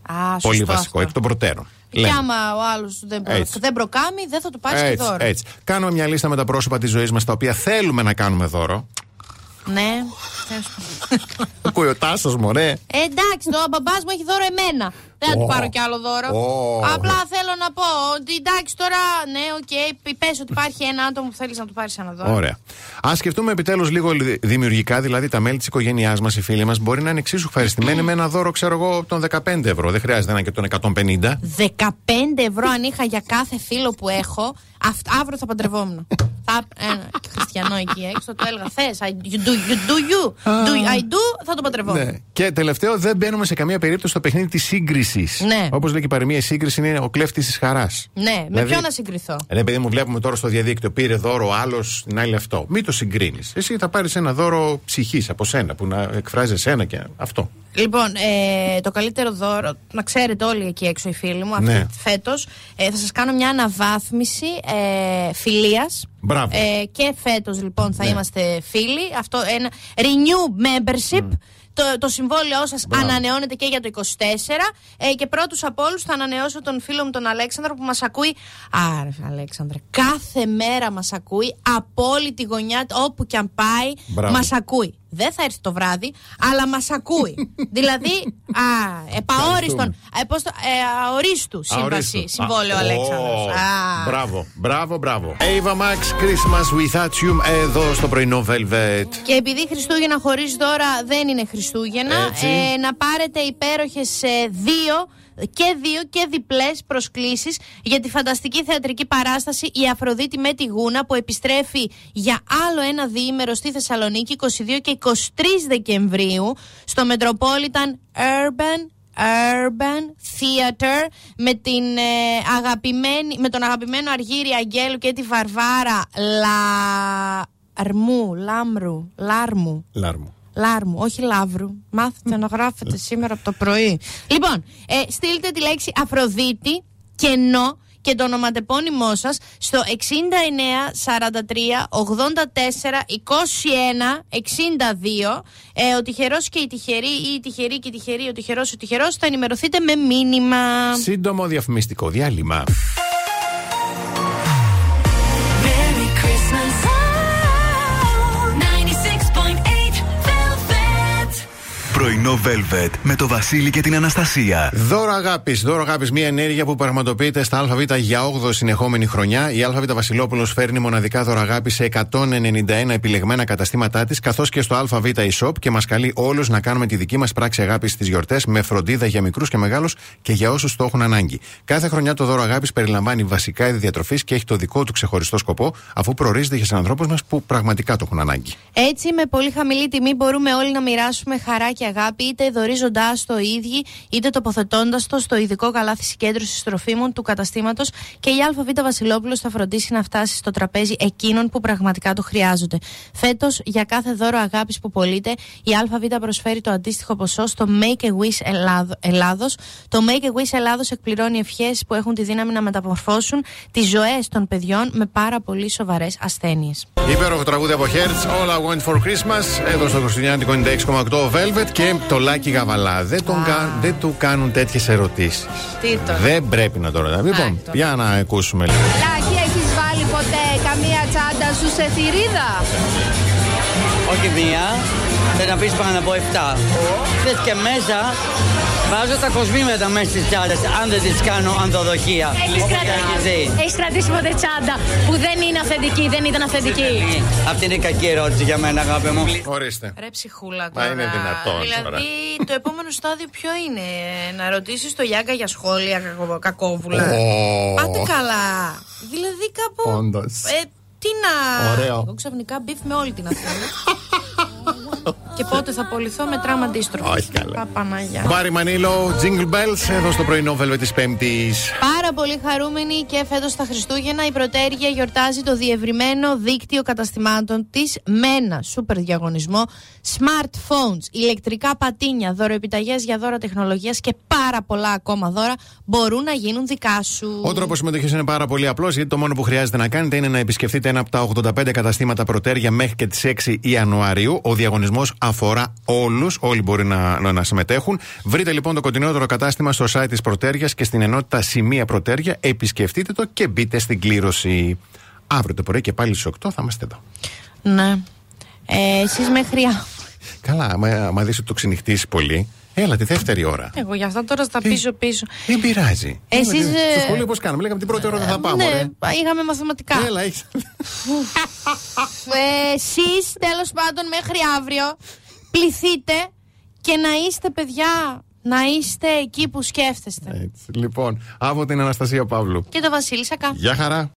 Α, 0.03 0.15
σωστό 0.33 0.49
Πολύ 0.49 0.65
βασικό, 0.65 0.99
αυτό. 0.99 1.01
εκ 1.01 1.13
των 1.13 1.23
προτέρων. 1.23 1.67
Και 1.91 2.01
Λέμε. 2.01 2.13
άμα 2.15 2.35
ο 2.57 2.59
άλλος 2.75 3.03
δεν, 3.07 3.23
προ... 3.23 3.35
Έτσι. 3.35 3.59
δεν 3.59 3.73
προκάμει, 3.73 4.27
δεν 4.29 4.41
θα 4.41 4.51
του 4.51 4.61
πάρεις 4.61 4.81
και 4.81 4.87
Έτσι, 4.87 5.05
δώρο. 5.07 5.25
έτσι. 5.25 5.45
Κάνουμε 5.65 5.93
μια 5.93 6.07
λίστα 6.07 6.29
με 6.29 6.37
τα 6.37 6.45
πρόσωπα 6.45 6.79
της 6.79 6.91
ζωής 6.91 7.11
μας 7.13 7.25
τα 7.25 7.33
οποία 7.33 7.53
θέλουμε 7.53 8.03
να 8.03 8.15
κάνουμε 8.15 8.47
δώρο. 8.47 8.87
Ναι. 9.65 9.91
τέλος 10.49 10.67
πάντων. 11.09 11.49
Ακούει 11.63 11.87
ο 11.89 11.97
Τάσος, 11.97 12.37
μωρέ. 12.37 12.69
Ε, 12.71 12.77
εντάξει, 12.99 13.49
το 13.51 13.59
μπαμπάς 13.71 13.99
μου 14.05 14.11
έχει 14.13 14.25
δώρο 14.25 14.45
εμένα. 14.51 14.93
Δεν 15.19 15.29
θα 15.31 15.37
του 15.37 15.43
Ω. 15.43 15.47
πάρω 15.47 15.69
κι 15.69 15.79
άλλο 15.79 15.99
δώρο. 16.01 16.29
Ω. 16.39 16.79
Απλά 16.95 17.19
θέλω 17.33 17.53
να 17.59 17.73
πω 17.73 17.83
ότι 18.21 18.35
εντάξει 18.35 18.77
τώρα, 18.77 18.97
ναι, 19.33 19.41
OK, 19.59 19.69
okay, 19.71 20.15
πες 20.19 20.41
ότι 20.41 20.53
υπάρχει 20.53 20.85
ένα 20.85 21.03
άτομο 21.05 21.29
που 21.29 21.35
θέλεις 21.35 21.59
να 21.59 21.67
του 21.67 21.73
πάρεις 21.73 21.99
ένα 21.99 22.13
δώρο. 22.13 22.35
Ωραία. 22.35 22.59
Α 23.09 23.15
σκεφτούμε 23.15 23.53
επιτέλους 23.53 23.91
λίγο 23.91 24.11
λι- 24.13 24.47
δημιουργικά, 24.47 25.01
δηλαδή 25.01 25.29
τα 25.29 25.41
μέλη 25.41 25.57
της 25.59 25.67
οικογένειάς 25.67 26.21
μας, 26.21 26.37
οι 26.37 26.41
φίλοι 26.41 26.65
μας, 26.65 26.79
μπορεί 26.79 27.03
να 27.03 27.11
είναι 27.11 27.19
εξίσου 27.19 27.47
ευχαριστημένοι 27.49 28.03
με 28.03 28.13
ένα 28.13 28.29
δώρο, 28.29 28.51
ξέρω 28.51 28.75
εγώ, 28.75 29.05
των 29.05 29.21
15 29.21 29.69
ευρώ. 29.71 29.91
Δεν 29.91 30.01
χρειάζεται 30.01 30.33
να 30.33 30.39
είναι 30.39 30.49
και 30.51 30.55
των 30.55 30.65
150. 30.65 31.39
15 31.57 32.43
ευρώ 32.49 32.69
αν 32.71 32.83
είχα 32.83 33.05
για 33.05 33.23
κάθε 33.27 33.59
φίλο 33.59 33.91
που 33.91 34.09
έχω, 34.09 34.43
αυτ, 34.43 34.57
αύριο 35.21 35.39
θα 35.39 35.47
παντρευόμουν. 35.47 36.07
θα, 36.45 36.63
ένα 36.79 37.11
χριστιανό 37.37 37.75
εκεί 37.75 38.11
έξω, 38.17 38.35
το 38.35 38.45
έλεγα. 38.49 38.65
Θες, 38.75 38.99
you 39.03 39.37
do 39.37 39.51
you, 39.51 39.77
do 39.89 39.97
you. 40.13 40.33
do 40.45 40.73
I 40.97 40.99
do, 40.99 41.45
θα 41.45 41.55
το 41.55 41.63
παντρευόμουν. 41.63 42.05
Ναι. 42.05 42.13
Και 42.33 42.53
τελευταίο, 42.53 42.99
δεν 42.99 43.17
μπαίνουμε 43.17 43.45
σε 43.45 43.55
καμία 43.55 43.79
περίπτωση 43.79 44.09
στο 44.09 44.21
παιχνίδι 44.21 44.47
της 44.49 44.65
σύγκρισης. 44.65 45.41
Ναι. 45.41 45.69
Όπως 45.73 45.91
λέει 45.91 46.01
και 46.01 46.07
η 46.07 46.09
παροιμία, 46.09 46.37
η 46.37 46.41
σύγκριση 46.41 46.81
είναι 46.89 46.99
ο 46.99 47.11
κλέφτης 47.11 47.47
της 47.47 47.57
χαράς. 47.57 48.09
Ναι, 48.15 48.47
με 48.51 48.63
ποιον 48.63 48.83
να 48.83 48.91
συγκριθώ; 48.91 49.37
Ρε 49.49 49.65
παιδί 49.65 49.79
μου, 49.79 49.89
βλέπουμε 49.89 50.21
τώρα 50.21 50.37
στο 50.37 50.49
διαδίκτυο, 50.49 50.91
πήρε 50.91 51.15
δώρο 51.17 51.49
ο 51.49 51.55
άλλος, 51.55 52.05
την 52.09 52.19
άλλη 52.19 52.35
αυτό. 52.35 52.65
Μην 52.69 52.85
το 52.85 52.93
συγκρίνεις. 52.93 53.53
Εσύ 53.55 53.77
θα 53.79 53.89
πάρεις 53.89 54.17
ένα 54.17 54.33
δώρο 54.33 54.81
ψυχής 54.85 55.31
από 55.31 55.45
σένα 55.45 55.75
που 55.75 55.87
να 55.87 56.03
εκφράζει 56.17 56.53
εσένα 56.53 56.85
και 56.85 57.01
αυτό. 57.17 57.51
Λοιπόν, 57.75 58.07
ε, 58.07 58.81
το 58.81 58.91
καλύτερο 58.91 59.33
δώρο, 59.33 59.73
να 59.93 60.03
ξέρετε 60.03 60.45
όλοι 60.45 60.67
εκεί 60.67 60.85
έξω 60.87 61.09
οι 61.09 61.13
φίλοι 61.15 61.45
μου, 61.45 61.57
Ναι. 61.61 61.73
αυτή 61.73 61.99
φέτος, 62.03 62.47
ε, 62.77 62.91
θα 62.91 62.97
σας 62.97 63.13
κάνω 63.13 63.33
μια 63.33 63.49
αναβάθμιση 63.49 64.47
ε, 64.77 65.33
φιλίας. 65.33 66.05
Μπράβο. 66.21 66.51
Ε, 66.57 66.85
και 66.85 67.15
φέτος 67.23 67.63
λοιπόν 67.63 67.95
θα 67.95 68.05
Ναι. 68.05 68.11
είμαστε 68.11 68.61
φίλοι. 68.61 69.15
Αυτό 69.19 69.43
ένα 69.57 69.71
renew 69.97 70.65
membership. 70.67 71.29
Το, 71.75 71.83
το 71.99 72.09
συμβόλαιό 72.09 72.67
σας 72.67 72.85
Μπράβο. 72.89 73.05
ανανεώνεται 73.07 73.55
και 73.55 73.67
για 73.67 73.81
το 73.81 73.89
24. 73.93 74.73
Ε, 74.97 75.13
και 75.15 75.27
πρώτους 75.27 75.65
από 75.65 75.83
όλους 75.83 76.03
θα 76.03 76.13
ανανεώσω 76.13 76.63
τον 76.63 76.81
φίλο 76.81 77.05
μου 77.05 77.11
τον 77.11 77.27
Αλέξανδρο 77.27 77.75
που 77.75 77.83
μας 77.83 78.03
ακούει. 78.03 78.37
Άρε, 79.01 79.09
Αλέξανδρε, 79.27 79.79
κάθε 79.91 80.47
μέρα 80.47 80.91
μας 80.91 81.13
ακούει 81.13 81.57
από 81.77 82.05
όλη 82.09 82.33
τη 82.33 82.43
γωνιά, 82.43 82.87
όπου 82.95 83.27
και 83.27 83.37
αν 83.37 83.51
πάει, 83.55 83.93
Μπράβο. 84.07 84.33
μας 84.33 84.53
ακούει. 84.53 84.95
Δεν 85.15 85.33
θα 85.33 85.43
έρθει 85.45 85.59
το 85.61 85.73
βράδυ, 85.73 86.13
αλλά 86.51 86.69
μας 86.69 86.91
ακούει. 86.91 87.35
δηλαδή, 87.79 88.35
α, 88.55 89.17
επαόριστον. 89.17 89.95
Ε, 90.21 90.25
πώς 90.29 90.43
το, 90.43 90.51
ε, 90.55 91.07
αορίστου 91.09 91.63
σύμβαση, 91.65 91.83
Αορίστου. 91.93 92.29
συμβόλαιο 92.29 92.77
Α, 92.77 92.79
Αλέξανδρος. 92.79 93.47
ω, 93.47 93.51
Α. 93.51 94.05
Μπράβο, 94.07 94.47
μπράβο, 94.55 94.97
μπράβο. 94.99 95.37
Ava 95.41 95.73
Max 95.73 96.01
Christmas 96.23 96.67
with 96.79 97.01
Atium 97.05 97.39
εδώ 97.63 97.95
στο 97.95 98.09
πρωινό 98.09 98.45
Velvet. 98.49 99.07
Και 99.23 99.33
επειδή 99.33 99.67
Χριστούγεννα 99.69 100.19
χωρίς 100.23 100.57
δώρα 100.57 101.05
δεν 101.07 101.29
είναι 101.29 101.45
Χριστούγεννα, 101.51 102.15
Έτσι. 102.31 102.47
ε, 102.47 102.77
να 102.77 102.95
πάρετε 102.95 103.41
υπέροχες 103.41 104.21
δύο 104.49 105.09
και 105.47 105.77
δύο 105.83 106.03
και 106.11 106.27
διπλές 106.31 106.83
προσκλήσεις 106.87 107.59
για 107.83 108.01
τη 108.01 108.11
φανταστική 108.11 108.65
θεατρική 108.65 109.07
παράσταση 109.07 109.67
«Η 109.67 109.89
Αφροδίτη 109.89 110.39
με 110.39 110.53
τη 110.53 110.65
Γούνα» 110.65 111.07
που 111.07 111.15
επιστρέφει 111.15 111.91
για 112.13 112.41
άλλο 112.69 112.81
ένα 112.81 113.07
διήμερο 113.07 113.55
στη 113.55 113.73
Θεσσαλονίκη 113.73 114.37
22 114.39 114.47
και 114.83 114.99
23 115.05 115.11
Δεκεμβρίου 115.69 116.53
στο 116.85 117.03
Metropolitan 117.11 117.91
Urban 118.17 118.91
Urban 119.17 120.03
Theater 120.39 121.09
με, 121.37 121.55
την, 121.55 121.97
ε, 121.97 122.39
αγαπημένη, 122.57 123.39
με 123.39 123.49
τον 123.49 123.63
αγαπημένο 123.63 124.11
Αργύρι 124.11 124.51
Αγγέλου 124.51 124.99
και 124.99 125.13
τη 125.13 125.23
Βαρβάρα 125.23 126.05
Λαρμού, 127.77 128.35
Λάμρου, 128.35 129.09
Λάρμου. 129.17 129.85
Λάρμου. 129.93 130.35
Λάρμου, 130.57 130.95
όχι 130.99 131.23
λαύρου. 131.23 131.71
Μάθετε 131.91 132.37
να 132.37 132.47
γράφετε 132.47 132.97
σήμερα 132.97 133.35
από 133.35 133.45
το 133.45 133.53
πρωί. 133.53 134.01
Λοιπόν, 134.27 134.65
ε, 134.87 135.11
στείλτε 135.11 135.51
τη 135.51 135.61
λέξη 135.61 135.93
Αφροδίτη, 136.03 136.83
κενό 137.15 137.79
και 138.03 138.15
το 138.15 138.25
ονοματεπώνυμό 138.25 139.15
σας 139.15 139.39
στο 139.59 139.83
69 139.87 139.93
43 141.05 141.89
84 141.91 143.01
21 143.07 144.25
62. 144.29 145.43
Ε, 145.75 145.95
ο 145.99 146.03
τυχερός 146.03 146.49
και 146.49 146.59
η 146.59 146.67
τυχερή 146.67 147.07
ή 147.07 147.35
η 147.35 147.41
τυχερή 147.41 147.79
και 147.79 147.89
η 147.89 147.91
τυχερή, 147.91 148.29
ο 148.29 148.33
τυχερός 148.33 148.73
ο 148.73 148.77
τυχερός 148.77 149.17
θα 149.17 149.27
ενημερωθείτε 149.27 149.79
με 149.81 149.95
μήνυμα. 149.95 150.95
Σύντομο 150.95 151.47
διαφημιστικό 151.47 152.09
διάλειμμα. 152.09 152.65
Πρωινό 162.03 162.41
Velvet 162.45 162.91
με 163.03 163.17
το 163.17 163.29
Βασίλη 163.29 163.71
και 163.71 163.81
την 163.81 163.95
Αναστασία. 163.95 164.71
Δώρο 164.75 165.13
αγάπης. 165.13 165.63
Δώρο 165.63 165.83
αγάπης, 165.83 166.11
μια 166.11 166.27
ενέργεια 166.27 166.65
που 166.65 166.75
πραγματοποιείται 166.75 167.45
στα 167.45 167.59
ΑΒ 167.59 167.81
για 167.97 168.23
8 168.25 168.53
συνεχόμενη 168.53 169.07
χρονιά. 169.07 169.53
Η 169.53 169.65
ΑΒ 169.65 169.85
Βασιλόπουλος 169.93 170.53
φέρνει 170.53 170.79
μοναδικά 170.79 171.25
δώρο 171.25 171.41
αγάπης 171.41 171.75
σε 171.75 171.85
191 171.85 172.93
επιλεγμένα 172.93 173.45
καταστήματά 173.45 174.05
της, 174.05 174.21
καθώς 174.21 174.49
και 174.49 174.63
στο 174.63 174.75
ΑΒ 174.75 175.05
e-shop 175.17 175.53
και 175.59 175.71
μας 175.71 175.85
καλεί 175.85 176.13
όλους 176.15 176.49
να 176.49 176.61
κάνουμε 176.61 176.87
τη 176.87 176.97
δική 176.97 177.17
μας 177.17 177.33
πράξη 177.33 177.63
αγάπης 177.63 177.93
στις 177.93 178.09
γιορτές 178.09 178.47
με 178.47 178.63
φροντίδα 178.63 179.07
για 179.07 179.23
μικρούς 179.23 179.49
και 179.49 179.57
μεγάλους 179.57 179.97
και 180.23 180.33
για 180.33 180.51
όσους 180.51 180.77
το 180.77 180.85
έχουν 180.85 181.03
ανάγκη. 181.03 181.41
Κάθε 181.65 181.89
χρονιά 181.89 182.15
το 182.15 182.25
δώρο 182.25 182.43
αγάπης 182.43 182.73
περιλαμβάνει 182.73 183.25
βασικά 183.25 183.69
είδη 183.69 183.79
διατροφής 183.79 184.25
και 184.25 184.35
έχει 184.35 184.45
το 184.45 184.57
δικό 184.57 184.85
του 184.85 184.93
ξεχωριστό 184.93 185.39
σκοπό, 185.39 185.75
αφού 185.95 186.15
προορίζεται 186.15 186.57
για 186.57 186.77
ανθρώπου 186.77 187.07
μας 187.09 187.25
που 187.25 187.43
πραγματικά 187.43 187.97
το 187.97 188.05
έχουν 188.07 188.21
ανάγκη. 188.21 188.53
Έτσι, 188.73 189.13
με 189.13 189.23
πολύ 189.31 189.51
χαμηλή 189.51 189.89
τιμή 189.89 190.15
μπορούμε 190.15 190.55
όλοι 190.55 190.73
να 190.73 190.81
μοιράσουμε 190.81 191.39
χαρά 191.39 191.73
και 191.73 191.87
αγάπη, 191.97 192.25
είτε 192.25 192.51
δωρίζοντάς 192.51 193.25
το 193.25 193.39
ίδιοι, 193.39 193.85
είτε 194.11 194.31
τοποθετώντας 194.31 195.07
το 195.07 195.19
στο 195.19 195.37
ειδικό 195.37 195.71
καλάθι 195.71 196.05
συγκέντρωσης 196.05 196.63
τροφίμων 196.63 197.13
του 197.13 197.23
καταστήματος 197.23 197.91
και 198.21 198.31
η 198.31 198.37
ΑΒ 198.49 198.83
Βασιλόπουλος 198.83 199.41
θα 199.41 199.51
φροντίσει 199.51 199.93
να 199.93 200.03
φτάσει 200.03 200.37
στο 200.37 200.51
τραπέζι 200.51 200.95
εκείνων 200.99 201.49
που 201.49 201.61
πραγματικά 201.61 202.13
το 202.13 202.23
χρειάζονται. 202.23 202.79
Φέτος, 203.15 203.61
για 203.65 203.85
κάθε 203.85 204.13
δώρο 204.13 204.39
αγάπης 204.39 204.79
που 204.79 204.91
πωλείται, 204.91 205.35
η 205.63 205.71
ΑΒ 205.83 206.19
προσφέρει 206.21 206.61
το 206.61 206.71
αντίστοιχο 206.71 207.17
ποσό 207.17 207.47
στο 207.47 207.67
Make 207.81 208.05
a 208.05 208.09
Wish 208.09 208.39
Ελλάδο. 208.43 208.93
Ελλάδος. 209.01 209.57
Το 209.89 209.99
Make 210.09 210.25
a 210.25 210.29
Wish 210.29 210.51
Ελλάδος 210.53 210.91
εκπληρώνει 210.91 211.39
ευχές 211.39 211.85
που 211.87 211.95
έχουν 211.95 212.15
τη 212.15 212.23
δύναμη 212.23 212.53
να 212.53 212.61
μεταμορφώσουν 212.61 213.45
τις 213.71 213.89
ζωές 213.89 214.29
των 214.29 214.49
παιδιών 214.49 214.91
με 214.93 215.07
πάρα 215.07 215.41
πολύ 215.41 215.71
σοβαρές 215.71 216.19
ασθένειες. 216.21 216.87
Υπέροχο 217.11 217.43
τραγούδι 217.43 217.73
από 217.73 217.85
Hertz, 217.85 218.27
All 218.27 218.51
I 218.51 218.61
Want 218.67 218.85
for 218.85 218.95
Christmas, 218.95 219.67
εδώ 219.67 219.89
στο 219.89 220.01
Χριστουγεννιάτικο 220.01 220.53
96,8 220.53 221.31
Velvet 221.31 221.72
και 221.73 221.95
το 222.09 222.19
Λάκι 222.19 222.51
Γαβαλά. 222.51 223.05
Δεν, 223.05 223.25
τον 223.25 223.45
κα- 223.45 223.69
δεν 223.81 223.95
του 224.01 224.15
κάνουν 224.19 224.53
τέτοιες 224.53 224.89
ερωτήσεις. 224.89 225.47
Τι 225.81 225.99
το. 226.07 226.13
Δεν 226.23 226.49
πρέπει 226.49 226.79
να 226.79 226.91
το 226.91 227.01
ρωτάμε. 227.01 227.23
Λοιπόν, 227.23 227.61
το. 227.65 227.71
για 227.75 227.95
να 227.97 228.05
ακούσουμε 228.11 228.65
λίγο. 228.67 228.79
Λάκη, 228.79 229.35
έχεις 229.47 229.69
βάλει 229.81 230.05
ποτέ 230.11 230.45
καμία 230.69 231.03
τσάντα 231.11 231.49
σου 231.59 231.69
σε 231.77 231.85
θηρίδα; 231.95 232.49
Όχι 234.13 234.29
μία, 234.29 234.65
δεν 235.39 235.49
να 235.49 235.57
πεις 235.57 235.73
πάνω 235.73 235.99
από 235.99 236.13
7. 236.13 236.57
Θες 237.25 237.39
και 237.45 237.55
μέσα, 237.69 237.99
βάζω 238.91 239.17
τα 239.21 239.29
κοσμήματα 239.39 239.89
μέσα 239.89 240.11
στις 240.11 240.25
τσάντες, 240.29 240.59
αν 240.83 240.89
δεν 240.91 241.01
τις 241.01 241.21
κάνω 241.21 241.53
ανθοδοχεία. 241.63 242.29
Έχεις, 242.47 242.63
Όπως 242.63 242.71
κρατήσει, 242.79 243.05
έχεις 243.11 243.23
δει. 243.23 243.61
έχεις 243.63 243.75
κρατήσει 243.81 244.09
ποτέ 244.17 244.33
τσάντα 244.41 244.75
που 245.07 245.13
δεν 245.27 245.37
είναι 245.47 245.59
αυθεντική, 245.65 246.05
δεν 246.15 246.25
ήταν 246.25 246.43
αυθεντική. 246.43 246.91
Αυτή 247.51 247.65
είναι 247.65 247.75
η 247.75 247.79
κακή 247.89 248.07
ερώτηση 248.07 248.45
για 248.45 248.59
μένα, 248.59 248.81
αγάπη 248.81 249.09
μου. 249.17 249.25
Ορίστε. 249.57 249.87
Ρε 249.99 250.11
ψυχούλα 250.17 250.65
Μα 250.65 250.71
τώρα. 250.71 250.87
είναι 250.93 251.07
δυνατόν 251.17 251.61
Δηλαδή 251.63 251.83
τώρα. 251.83 251.99
το 252.49 252.53
επόμενο 252.61 252.91
στάδιο 252.91 253.27
ποιο 253.37 253.51
είναι, 253.65 253.87
να 254.39 254.51
ρωτήσεις 254.51 254.95
το 254.95 255.03
Γιάγκα 255.03 255.33
για 255.33 255.47
σχόλια 255.47 255.99
κακο- 256.01 256.39
κακόβουλα. 256.39 257.03
Ω. 257.05 257.75
Πάτε 257.79 257.99
καλά. 258.15 258.45
Δηλαδή 259.13 259.47
κάπου. 259.61 259.83
Όντως. 259.99 260.33
Ε, 261.03 261.09
τι 261.09 261.09
να. 261.23 261.71
Ωραίο. 261.73 262.03
Εγώ 262.07 262.15
ξαφνικά 262.15 262.61
μπιφ 262.61 262.79
με 262.85 262.95
όλη 262.95 263.13
την 263.13 263.27
Αθήνα. 263.27 263.51
Και 265.43 265.49
Και 265.49 265.55
πότε 265.57 265.73
θα 265.73 265.81
απολυθώ 265.81 266.25
με 266.25 266.39
τραύμα 266.43 266.65
αντίστροφο. 266.65 267.11
Όχι 267.11 267.31
καλά. 267.31 267.55
Παπαναγιά. 267.55 268.25
Μπάρι 268.29 268.51
Μανίλο, 268.51 269.15
Jingle 269.23 269.55
Bells, 269.55 269.91
εδώ 269.91 270.13
στο 270.13 270.25
πρωινό 270.25 270.57
Velvet 270.61 270.79
της 270.79 270.93
Πέμπτης. 270.93 271.71
Πάρα 271.81 272.13
πολύ 272.15 272.41
χαρούμενη 272.47 273.03
και 273.03 273.25
φέτος 273.29 273.57
τα 273.57 273.65
Χριστούγεννα 273.65 274.27
η 274.27 274.33
Πρωτέργεια 274.33 274.89
γιορτάζει 274.89 275.43
το 275.43 275.57
διευρυμένο 275.57 276.37
δίκτυο 276.39 276.83
καταστημάτων 276.83 277.67
της 277.71 277.99
Μένα. 278.07 278.63
Σούπερ 278.63 278.99
διαγωνισμό. 278.99 279.63
Smartphones, 280.19 281.05
ηλεκτρικά 281.11 281.77
πατίνια, 281.77 282.33
δωροεπιταγές 282.33 283.05
για 283.05 283.19
δώρα 283.19 283.39
τεχνολογίας 283.39 284.01
και 284.01 284.15
πάρα 284.27 284.63
πολλά 284.63 284.91
ακόμα 284.91 285.31
δώρα 285.31 285.55
μπορούν 285.85 286.23
να 286.23 286.33
γίνουν 286.33 286.67
δικά 286.67 287.03
σου. 287.03 287.41
Ο 287.45 287.53
τρόπος 287.53 287.79
συμμετοχής 287.79 288.13
είναι 288.13 288.25
πάρα 288.25 288.47
πολύ 288.47 288.67
απλός, 288.67 288.95
γιατί 288.95 289.09
το 289.09 289.19
μόνο 289.19 289.35
που 289.35 289.43
χρειάζεται 289.43 289.77
να 289.77 289.89
κάνετε 289.89 290.17
είναι 290.17 290.29
να 290.29 290.39
επισκεφτείτε 290.39 290.89
ένα 290.89 291.01
από 291.01 291.11
τα 291.11 291.21
85 291.21 291.71
καταστήματα 291.71 292.25
Πρωτέρια 292.25 292.71
μέχρι 292.71 292.95
και 292.95 293.07
τις 293.07 293.25
6 293.25 293.57
Ιανουαρίου. 293.61 294.41
Ο 294.43 294.55
διαγωνισμός 294.55 295.15
αφορά 295.33 295.73
όλους, 295.85 296.37
όλοι 296.41 296.63
μπορεί 296.63 296.85
να, 296.85 297.21
να, 297.21 297.33
να 297.33 297.45
συμμετέχουν. 297.45 298.01
Βρείτε 298.25 298.53
λοιπόν 298.53 298.75
το 298.75 298.81
κοντινότερο 298.81 299.27
κατάστημα 299.27 299.73
στο 299.73 299.85
site 299.93 300.07
της 300.09 300.21
Πρωτέρια 300.21 300.69
και 300.69 300.85
στην 300.85 301.03
ενότητα 301.03 301.43
Σημεία 301.43 301.85
Πρωτέρια. 301.85 302.37
Επισκεφτείτε 302.41 303.13
το 303.13 303.25
και 303.33 303.49
μπείτε 303.49 303.79
στην 303.79 304.01
κλήρωση. 304.01 304.79
Αύριο 305.27 305.55
το 305.55 305.63
πρωί 305.63 305.81
και 305.81 305.93
πάλι 305.93 306.15
στις 306.15 306.33
8 306.45 306.51
θα 306.51 306.55
είμαστε 306.61 306.85
εδώ. 306.91 307.03
Ναι. 307.75 307.97
Ε, 308.67 309.01
Εσείς 309.03 309.29
μέχρι. 309.29 309.63
α- 309.63 309.85
Καλά, 310.41 310.65
άμα, 310.73 310.89
άμα 310.89 311.23
δεις 311.25 311.39
ότι 311.39 311.47
το 311.47 311.53
ξενυχτήσει 311.55 312.09
πολύ, 312.09 312.49
έλα 312.75 312.97
τη 312.97 313.05
δεύτερη 313.05 313.45
ώρα. 313.45 313.71
Εγώ 313.75 313.95
για 313.95 314.07
αυτά 314.07 314.25
τώρα 314.25 314.45
στα 314.45 314.61
πίσω 314.61 314.93
πίσω. 314.93 315.27
Δεν 315.47 315.61
πειράζει. 315.61 316.21
Εσείς, 316.29 316.53
Είμαστε- 316.53 316.75
ε, 316.75 316.93
Στο 316.93 317.01
σχολείο 317.01 317.27
πώς 317.27 317.39
κάναμε, 317.39 317.63
λέγαμε 317.63 317.79
την 317.81 317.89
πρώτη 317.89 318.07
ώρα 318.07 318.19
δεν 318.19 318.29
θα 318.29 318.39
πάμε. 318.39 318.65
ναι, 318.65 318.71
ωραία. 318.71 319.13
είχαμε 319.23 319.45
μαθηματικά. 319.47 319.95
Έλα, 320.07 320.21
έχεις. 320.23 320.45
Ε, 322.27 322.75
Εσείς 322.75 323.33
τέλος 323.47 323.71
πάντων 323.75 324.05
μέχρι 324.09 324.39
αύριο 324.59 324.85
πληθείτε 325.53 326.13
και 326.81 326.97
να 326.97 327.09
είστε 327.27 327.51
παιδιά, 327.51 328.23
να 328.43 328.63
είστε 328.63 329.09
εκεί 329.09 329.49
που 329.49 329.63
σκέφτεστε. 329.63 330.31
Έτσι. 330.31 330.73
Λοιπόν, 330.73 331.23
από 331.39 331.65
την 331.67 331.81
Αναστασία 331.81 332.25
Παύλου. 332.27 332.65
Και 332.69 332.81
το 332.81 332.91
Βασίλη 332.91 333.25
Σακά. 333.25 333.53
Γεια 333.55 333.75
χαρά. 333.75 334.11